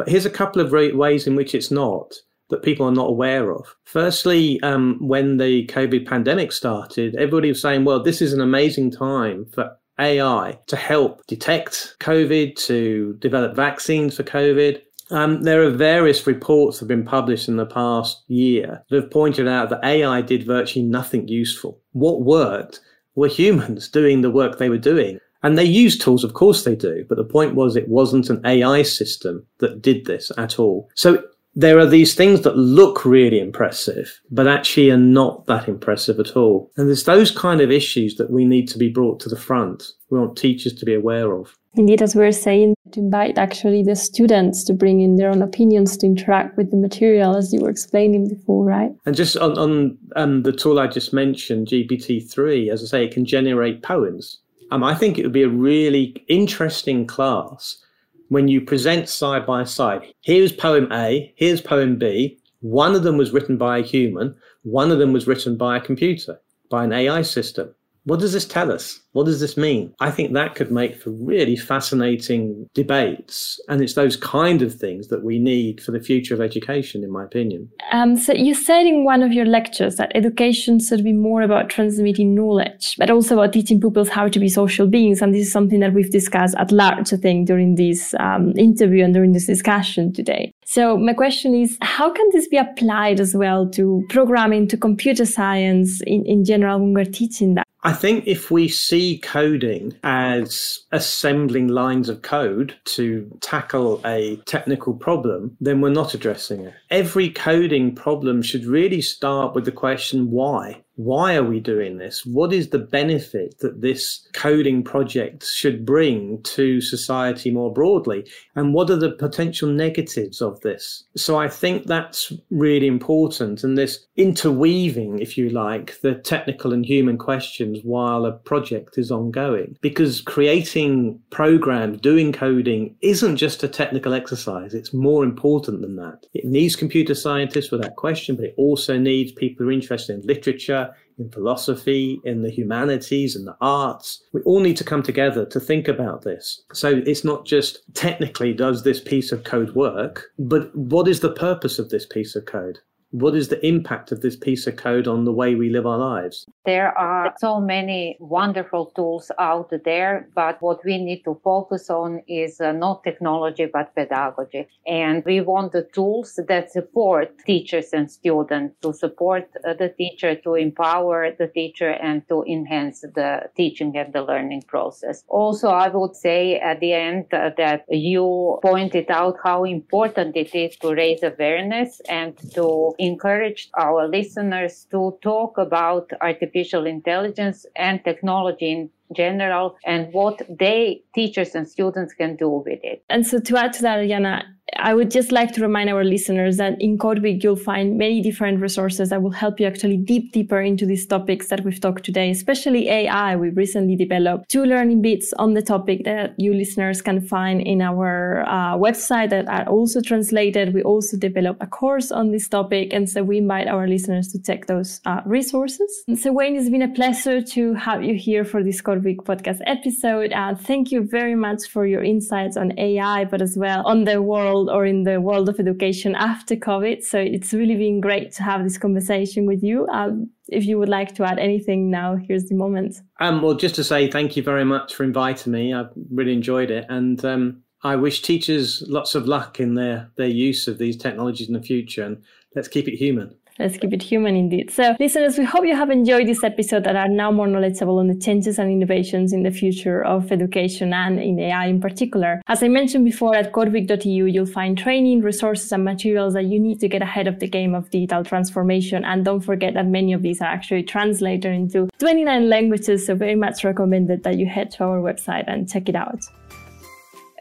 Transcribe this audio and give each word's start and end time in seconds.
But 0.00 0.08
here's 0.08 0.24
a 0.24 0.30
couple 0.30 0.62
of 0.62 0.72
ways 0.72 1.26
in 1.26 1.36
which 1.36 1.54
it's 1.54 1.70
not 1.70 2.14
that 2.48 2.62
people 2.62 2.86
are 2.86 2.90
not 2.90 3.10
aware 3.10 3.52
of. 3.52 3.76
Firstly, 3.84 4.58
um, 4.62 4.96
when 4.98 5.36
the 5.36 5.66
COVID 5.66 6.06
pandemic 6.06 6.52
started, 6.52 7.14
everybody 7.16 7.48
was 7.48 7.60
saying, 7.60 7.84
well, 7.84 8.02
this 8.02 8.22
is 8.22 8.32
an 8.32 8.40
amazing 8.40 8.92
time 8.92 9.44
for 9.52 9.76
AI 9.98 10.58
to 10.68 10.76
help 10.76 11.26
detect 11.26 11.96
COVID, 12.00 12.56
to 12.64 13.14
develop 13.18 13.54
vaccines 13.54 14.16
for 14.16 14.22
COVID. 14.22 14.80
Um, 15.10 15.42
there 15.42 15.62
are 15.64 15.70
various 15.70 16.26
reports 16.26 16.78
that 16.78 16.84
have 16.84 16.88
been 16.88 17.04
published 17.04 17.46
in 17.46 17.56
the 17.56 17.66
past 17.66 18.24
year 18.26 18.82
that 18.88 19.02
have 19.02 19.10
pointed 19.10 19.48
out 19.48 19.68
that 19.68 19.84
AI 19.84 20.22
did 20.22 20.46
virtually 20.46 20.86
nothing 20.86 21.28
useful. 21.28 21.78
What 21.92 22.22
worked 22.22 22.80
were 23.16 23.28
humans 23.28 23.86
doing 23.90 24.22
the 24.22 24.30
work 24.30 24.56
they 24.56 24.70
were 24.70 24.78
doing. 24.78 25.20
And 25.42 25.56
they 25.56 25.64
use 25.64 25.98
tools, 25.98 26.24
of 26.24 26.34
course 26.34 26.64
they 26.64 26.74
do, 26.74 27.04
but 27.08 27.16
the 27.16 27.24
point 27.24 27.54
was 27.54 27.76
it 27.76 27.88
wasn't 27.88 28.30
an 28.30 28.44
AI 28.44 28.82
system 28.82 29.46
that 29.58 29.80
did 29.80 30.04
this 30.04 30.30
at 30.36 30.58
all. 30.58 30.90
So 30.94 31.24
there 31.54 31.78
are 31.78 31.86
these 31.86 32.14
things 32.14 32.42
that 32.42 32.56
look 32.56 33.04
really 33.04 33.40
impressive, 33.40 34.20
but 34.30 34.46
actually 34.46 34.90
are 34.90 34.96
not 34.96 35.46
that 35.46 35.68
impressive 35.68 36.20
at 36.20 36.36
all. 36.36 36.70
And 36.76 36.88
there's 36.88 37.04
those 37.04 37.30
kind 37.30 37.60
of 37.60 37.70
issues 37.70 38.16
that 38.16 38.30
we 38.30 38.44
need 38.44 38.68
to 38.68 38.78
be 38.78 38.88
brought 38.88 39.18
to 39.20 39.28
the 39.28 39.36
front. 39.36 39.92
We 40.10 40.18
want 40.18 40.36
teachers 40.36 40.74
to 40.74 40.84
be 40.84 40.94
aware 40.94 41.32
of. 41.32 41.56
Indeed, 41.76 42.02
as 42.02 42.16
we 42.16 42.24
are 42.24 42.32
saying, 42.32 42.74
to 42.92 43.00
invite 43.00 43.38
actually 43.38 43.84
the 43.84 43.94
students 43.94 44.64
to 44.64 44.72
bring 44.72 45.00
in 45.00 45.16
their 45.16 45.30
own 45.30 45.40
opinions 45.40 45.96
to 45.98 46.06
interact 46.06 46.56
with 46.56 46.70
the 46.72 46.76
material, 46.76 47.36
as 47.36 47.52
you 47.52 47.60
were 47.60 47.70
explaining 47.70 48.28
before, 48.28 48.64
right? 48.64 48.90
And 49.06 49.14
just 49.14 49.36
on, 49.36 49.56
on 49.56 49.98
um, 50.16 50.42
the 50.42 50.52
tool 50.52 50.80
I 50.80 50.88
just 50.88 51.12
mentioned, 51.12 51.68
GPT-3, 51.68 52.72
as 52.72 52.82
I 52.82 52.86
say, 52.86 53.04
it 53.04 53.12
can 53.12 53.24
generate 53.24 53.82
poems. 53.82 54.38
Um, 54.70 54.84
I 54.84 54.94
think 54.94 55.18
it 55.18 55.24
would 55.24 55.32
be 55.32 55.42
a 55.42 55.48
really 55.48 56.24
interesting 56.28 57.06
class 57.06 57.82
when 58.28 58.46
you 58.46 58.60
present 58.60 59.08
side 59.08 59.44
by 59.44 59.64
side. 59.64 60.14
Here's 60.20 60.52
poem 60.52 60.88
A, 60.92 61.32
here's 61.36 61.60
poem 61.60 61.96
B. 61.98 62.38
One 62.60 62.94
of 62.94 63.02
them 63.02 63.16
was 63.16 63.32
written 63.32 63.56
by 63.56 63.78
a 63.78 63.82
human, 63.82 64.36
one 64.62 64.90
of 64.90 64.98
them 64.98 65.12
was 65.12 65.26
written 65.26 65.56
by 65.56 65.76
a 65.76 65.80
computer, 65.80 66.40
by 66.68 66.84
an 66.84 66.92
AI 66.92 67.22
system. 67.22 67.74
What 68.04 68.20
does 68.20 68.32
this 68.32 68.46
tell 68.46 68.72
us? 68.72 69.00
What 69.12 69.24
does 69.24 69.40
this 69.40 69.56
mean? 69.56 69.92
I 70.00 70.10
think 70.10 70.32
that 70.32 70.54
could 70.54 70.70
make 70.70 71.00
for 71.00 71.10
really 71.10 71.56
fascinating 71.56 72.68
debates. 72.74 73.60
And 73.68 73.82
it's 73.82 73.94
those 73.94 74.16
kind 74.16 74.62
of 74.62 74.74
things 74.74 75.08
that 75.08 75.24
we 75.24 75.38
need 75.38 75.82
for 75.82 75.90
the 75.90 76.00
future 76.00 76.34
of 76.34 76.40
education, 76.40 77.02
in 77.02 77.10
my 77.10 77.24
opinion. 77.24 77.68
Um, 77.92 78.16
so 78.16 78.32
you 78.32 78.54
said 78.54 78.86
in 78.86 79.04
one 79.04 79.22
of 79.22 79.32
your 79.32 79.46
lectures 79.46 79.96
that 79.96 80.12
education 80.14 80.78
should 80.80 81.04
be 81.04 81.12
more 81.12 81.42
about 81.42 81.68
transmitting 81.68 82.34
knowledge, 82.34 82.94
but 82.98 83.10
also 83.10 83.34
about 83.34 83.52
teaching 83.52 83.80
pupils 83.80 84.08
how 84.08 84.28
to 84.28 84.38
be 84.38 84.48
social 84.48 84.86
beings. 84.86 85.20
And 85.20 85.34
this 85.34 85.46
is 85.46 85.52
something 85.52 85.80
that 85.80 85.92
we've 85.92 86.10
discussed 86.10 86.54
at 86.56 86.70
large, 86.70 87.12
I 87.12 87.16
think, 87.16 87.48
during 87.48 87.74
this 87.74 88.14
um, 88.20 88.52
interview 88.56 89.04
and 89.04 89.12
during 89.12 89.32
this 89.32 89.46
discussion 89.46 90.12
today. 90.12 90.52
So 90.70 90.96
my 90.96 91.14
question 91.14 91.52
is, 91.52 91.76
how 91.80 92.12
can 92.12 92.28
this 92.30 92.46
be 92.46 92.56
applied 92.56 93.18
as 93.18 93.34
well 93.34 93.68
to 93.70 94.06
programming, 94.08 94.68
to 94.68 94.76
computer 94.76 95.26
science 95.26 96.00
in, 96.02 96.24
in 96.24 96.44
general 96.44 96.78
when 96.78 96.94
we're 96.94 97.06
teaching 97.06 97.56
that? 97.56 97.66
I 97.82 97.92
think 97.92 98.28
if 98.28 98.52
we 98.52 98.68
see 98.68 99.18
coding 99.18 99.96
as 100.04 100.78
assembling 100.92 101.66
lines 101.66 102.08
of 102.08 102.22
code 102.22 102.76
to 102.84 103.36
tackle 103.40 104.00
a 104.04 104.36
technical 104.46 104.94
problem, 104.94 105.56
then 105.60 105.80
we're 105.80 105.90
not 105.90 106.14
addressing 106.14 106.66
it. 106.66 106.74
Every 106.88 107.30
coding 107.30 107.96
problem 107.96 108.40
should 108.40 108.64
really 108.64 109.02
start 109.02 109.56
with 109.56 109.64
the 109.64 109.72
question 109.72 110.30
why? 110.30 110.84
Why 111.02 111.34
are 111.34 111.44
we 111.44 111.60
doing 111.60 111.96
this? 111.96 112.26
What 112.26 112.52
is 112.52 112.68
the 112.68 112.78
benefit 112.78 113.58
that 113.60 113.80
this 113.80 114.28
coding 114.34 114.84
project 114.84 115.46
should 115.46 115.86
bring 115.86 116.42
to 116.42 116.82
society 116.82 117.50
more 117.50 117.72
broadly? 117.72 118.26
And 118.54 118.74
what 118.74 118.90
are 118.90 118.96
the 118.96 119.12
potential 119.12 119.70
negatives 119.70 120.42
of 120.42 120.60
this? 120.60 121.04
So 121.16 121.38
I 121.38 121.48
think 121.48 121.86
that's 121.86 122.34
really 122.50 122.86
important. 122.86 123.64
And 123.64 123.78
this 123.78 124.06
interweaving, 124.16 125.20
if 125.20 125.38
you 125.38 125.48
like, 125.48 125.98
the 126.02 126.16
technical 126.16 126.74
and 126.74 126.84
human 126.84 127.16
questions 127.16 127.78
while 127.82 128.26
a 128.26 128.32
project 128.32 128.98
is 128.98 129.10
ongoing. 129.10 129.78
Because 129.80 130.20
creating 130.20 131.18
programs, 131.30 132.02
doing 132.02 132.30
coding 132.30 132.94
isn't 133.00 133.38
just 133.38 133.62
a 133.62 133.68
technical 133.68 134.12
exercise. 134.12 134.74
It's 134.74 134.92
more 134.92 135.24
important 135.24 135.80
than 135.80 135.96
that. 135.96 136.26
It 136.34 136.44
needs 136.44 136.76
computer 136.76 137.14
scientists 137.14 137.70
without 137.70 137.96
question, 137.96 138.36
but 138.36 138.44
it 138.44 138.54
also 138.58 138.98
needs 138.98 139.32
people 139.32 139.64
who 139.64 139.70
are 139.70 139.72
interested 139.72 140.20
in 140.20 140.26
literature, 140.26 140.89
in 141.18 141.30
philosophy, 141.30 142.20
in 142.24 142.42
the 142.42 142.50
humanities, 142.50 143.36
and 143.36 143.46
the 143.46 143.56
arts. 143.60 144.22
We 144.32 144.40
all 144.42 144.60
need 144.60 144.76
to 144.78 144.84
come 144.84 145.02
together 145.02 145.44
to 145.46 145.60
think 145.60 145.88
about 145.88 146.22
this. 146.22 146.62
So 146.72 147.02
it's 147.06 147.24
not 147.24 147.46
just 147.46 147.82
technically 147.94 148.52
does 148.52 148.82
this 148.82 149.00
piece 149.00 149.32
of 149.32 149.44
code 149.44 149.74
work, 149.74 150.24
but 150.38 150.74
what 150.76 151.08
is 151.08 151.20
the 151.20 151.32
purpose 151.32 151.78
of 151.78 151.90
this 151.90 152.06
piece 152.06 152.36
of 152.36 152.46
code? 152.46 152.78
What 153.10 153.34
is 153.34 153.48
the 153.48 153.64
impact 153.66 154.12
of 154.12 154.20
this 154.20 154.36
piece 154.36 154.66
of 154.66 154.76
code 154.76 155.08
on 155.08 155.24
the 155.24 155.32
way 155.32 155.54
we 155.54 155.68
live 155.68 155.86
our 155.86 155.98
lives? 155.98 156.46
There 156.64 156.96
are 156.96 157.34
so 157.38 157.60
many 157.60 158.16
wonderful 158.20 158.86
tools 158.94 159.32
out 159.38 159.72
there, 159.84 160.28
but 160.34 160.60
what 160.62 160.84
we 160.84 160.98
need 160.98 161.22
to 161.24 161.40
focus 161.42 161.90
on 161.90 162.22
is 162.28 162.60
uh, 162.60 162.72
not 162.72 163.02
technology, 163.02 163.66
but 163.66 163.94
pedagogy. 163.94 164.68
And 164.86 165.24
we 165.24 165.40
want 165.40 165.72
the 165.72 165.88
tools 165.92 166.38
that 166.46 166.70
support 166.70 167.36
teachers 167.44 167.92
and 167.92 168.10
students 168.10 168.76
to 168.82 168.92
support 168.92 169.48
uh, 169.66 169.74
the 169.74 169.88
teacher, 169.88 170.36
to 170.36 170.54
empower 170.54 171.32
the 171.36 171.48
teacher 171.48 171.90
and 171.90 172.26
to 172.28 172.44
enhance 172.44 173.00
the 173.00 173.50
teaching 173.56 173.96
and 173.96 174.12
the 174.12 174.22
learning 174.22 174.62
process. 174.68 175.24
Also, 175.28 175.68
I 175.68 175.88
would 175.88 176.14
say 176.14 176.60
at 176.60 176.78
the 176.78 176.92
end 176.92 177.26
uh, 177.32 177.50
that 177.56 177.86
you 177.88 178.58
pointed 178.62 179.10
out 179.10 179.36
how 179.42 179.64
important 179.64 180.36
it 180.36 180.54
is 180.54 180.76
to 180.76 180.94
raise 180.94 181.22
awareness 181.22 182.00
and 182.08 182.36
to 182.54 182.94
encouraged 183.00 183.70
our 183.78 184.08
listeners 184.08 184.86
to 184.90 185.18
talk 185.22 185.58
about 185.58 186.10
artificial 186.20 186.86
intelligence 186.86 187.66
and 187.76 188.04
technology 188.04 188.70
in 188.70 188.90
general 189.14 189.76
and 189.84 190.12
what 190.12 190.40
they 190.48 191.02
teachers 191.14 191.54
and 191.54 191.68
students 191.68 192.14
can 192.14 192.36
do 192.36 192.48
with 192.48 192.78
it. 192.82 193.02
And 193.08 193.26
so 193.26 193.40
to 193.40 193.56
add 193.56 193.72
to 193.74 193.82
that 193.82 194.06
Jana, 194.06 194.44
I 194.78 194.94
would 194.94 195.10
just 195.10 195.32
like 195.32 195.52
to 195.52 195.62
remind 195.62 195.90
our 195.90 196.04
listeners 196.04 196.56
that 196.58 196.80
in 196.80 196.98
Code 196.98 197.20
Week, 197.20 197.42
you'll 197.42 197.56
find 197.56 197.98
many 197.98 198.20
different 198.20 198.60
resources 198.60 199.10
that 199.10 199.22
will 199.22 199.30
help 199.30 199.58
you 199.58 199.66
actually 199.66 199.96
deep 199.96 200.32
deeper 200.32 200.60
into 200.60 200.86
these 200.86 201.06
topics 201.06 201.48
that 201.48 201.64
we've 201.64 201.80
talked 201.80 202.04
today, 202.04 202.30
especially 202.30 202.88
AI. 202.88 203.36
We 203.36 203.50
recently 203.50 203.96
developed 203.96 204.48
two 204.48 204.64
learning 204.64 205.02
bits 205.02 205.32
on 205.38 205.54
the 205.54 205.62
topic 205.62 206.04
that 206.04 206.34
you 206.38 206.54
listeners 206.54 207.02
can 207.02 207.20
find 207.20 207.60
in 207.60 207.82
our 207.82 208.44
uh, 208.46 208.76
website 208.76 209.30
that 209.30 209.48
are 209.48 209.66
also 209.66 210.00
translated. 210.00 210.74
We 210.74 210.82
also 210.82 211.16
developed 211.16 211.62
a 211.62 211.66
course 211.66 212.12
on 212.12 212.30
this 212.30 212.48
topic. 212.48 212.92
And 212.92 213.08
so 213.08 213.22
we 213.22 213.38
invite 213.38 213.66
our 213.66 213.88
listeners 213.88 214.28
to 214.28 214.42
check 214.42 214.66
those 214.66 215.00
uh, 215.06 215.20
resources. 215.26 216.04
And 216.06 216.18
so 216.18 216.32
Wayne, 216.32 216.56
it's 216.56 216.70
been 216.70 216.82
a 216.82 216.88
pleasure 216.88 217.42
to 217.42 217.74
have 217.74 218.04
you 218.04 218.14
here 218.14 218.44
for 218.44 218.62
this 218.62 218.80
Code 218.80 219.04
Week 219.04 219.22
podcast 219.22 219.60
episode. 219.66 220.32
Uh, 220.32 220.54
thank 220.54 220.92
you 220.92 221.02
very 221.02 221.34
much 221.34 221.66
for 221.68 221.86
your 221.86 222.02
insights 222.02 222.56
on 222.56 222.78
AI, 222.78 223.24
but 223.24 223.42
as 223.42 223.56
well 223.56 223.86
on 223.86 224.04
the 224.04 224.22
world 224.22 224.59
or 224.68 224.84
in 224.84 225.04
the 225.04 225.20
world 225.20 225.48
of 225.48 225.58
education 225.60 226.14
after 226.14 226.56
COVID. 226.56 227.02
So 227.02 227.18
it's 227.18 227.52
really 227.52 227.76
been 227.76 228.00
great 228.00 228.32
to 228.32 228.42
have 228.42 228.64
this 228.64 228.76
conversation 228.76 229.46
with 229.46 229.62
you. 229.62 229.86
Um, 229.88 230.30
if 230.48 230.66
you 230.66 230.78
would 230.78 230.88
like 230.88 231.14
to 231.14 231.24
add 231.24 231.38
anything 231.38 231.90
now, 231.90 232.16
here's 232.16 232.46
the 232.46 232.56
moment. 232.56 232.96
Um, 233.20 233.40
well, 233.40 233.54
just 233.54 233.76
to 233.76 233.84
say 233.84 234.10
thank 234.10 234.36
you 234.36 234.42
very 234.42 234.64
much 234.64 234.94
for 234.94 235.04
inviting 235.04 235.52
me. 235.52 235.72
I've 235.72 235.90
really 236.10 236.32
enjoyed 236.32 236.70
it. 236.70 236.86
And 236.88 237.24
um, 237.24 237.62
I 237.82 237.96
wish 237.96 238.20
teachers 238.20 238.82
lots 238.88 239.14
of 239.14 239.26
luck 239.26 239.60
in 239.60 239.74
their, 239.74 240.10
their 240.16 240.26
use 240.26 240.68
of 240.68 240.78
these 240.78 240.96
technologies 240.96 241.48
in 241.48 241.54
the 241.54 241.62
future. 241.62 242.04
And 242.04 242.22
let's 242.54 242.68
keep 242.68 242.88
it 242.88 242.96
human. 242.96 243.36
Let's 243.60 243.76
keep 243.76 243.92
it 243.92 244.02
human 244.02 244.36
indeed. 244.36 244.70
So, 244.70 244.96
listeners, 244.98 245.36
we 245.36 245.44
hope 245.44 245.66
you 245.66 245.76
have 245.76 245.90
enjoyed 245.90 246.26
this 246.26 246.42
episode 246.42 246.86
and 246.86 246.96
are 246.96 247.08
now 247.08 247.30
more 247.30 247.46
knowledgeable 247.46 247.98
on 247.98 248.06
the 248.06 248.14
changes 248.14 248.58
and 248.58 248.72
innovations 248.72 249.34
in 249.34 249.42
the 249.42 249.50
future 249.50 250.02
of 250.02 250.32
education 250.32 250.94
and 250.94 251.20
in 251.20 251.38
AI 251.38 251.66
in 251.66 251.78
particular. 251.78 252.40
As 252.48 252.62
I 252.62 252.68
mentioned 252.68 253.04
before, 253.04 253.36
at 253.36 253.52
codeweek.eu, 253.52 254.24
you'll 254.24 254.46
find 254.46 254.78
training, 254.78 255.20
resources, 255.20 255.72
and 255.72 255.84
materials 255.84 256.32
that 256.32 256.44
you 256.44 256.58
need 256.58 256.80
to 256.80 256.88
get 256.88 257.02
ahead 257.02 257.26
of 257.26 257.38
the 257.38 257.46
game 257.46 257.74
of 257.74 257.90
digital 257.90 258.24
transformation. 258.24 259.04
And 259.04 259.26
don't 259.26 259.42
forget 259.42 259.74
that 259.74 259.86
many 259.86 260.14
of 260.14 260.22
these 260.22 260.40
are 260.40 260.48
actually 260.48 260.84
translated 260.84 261.52
into 261.52 261.90
29 261.98 262.48
languages. 262.48 263.04
So, 263.04 263.14
very 263.14 263.36
much 263.36 263.62
recommended 263.62 264.22
that 264.22 264.38
you 264.38 264.46
head 264.46 264.70
to 264.72 264.84
our 264.84 265.00
website 265.00 265.44
and 265.48 265.70
check 265.70 265.90
it 265.90 265.96
out. 265.96 266.20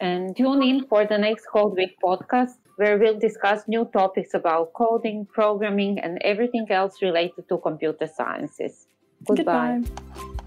And 0.01 0.35
tune 0.35 0.63
in 0.63 0.85
for 0.85 1.05
the 1.05 1.17
next 1.17 1.45
Code 1.47 1.77
Week 1.77 1.95
podcast 2.03 2.58
where 2.79 2.97
we'll 2.97 3.19
discuss 3.19 3.67
new 3.67 3.83
topics 3.91 4.33
about 4.33 4.71
coding, 4.71 5.27
programming, 5.33 5.99
and 5.99 6.17
everything 6.21 6.65
else 6.69 7.01
related 7.01 7.43
to 7.49 7.57
computer 7.57 8.07
sciences. 8.07 8.87
Goodbye. 9.27 9.81
Goodbye. 9.83 10.45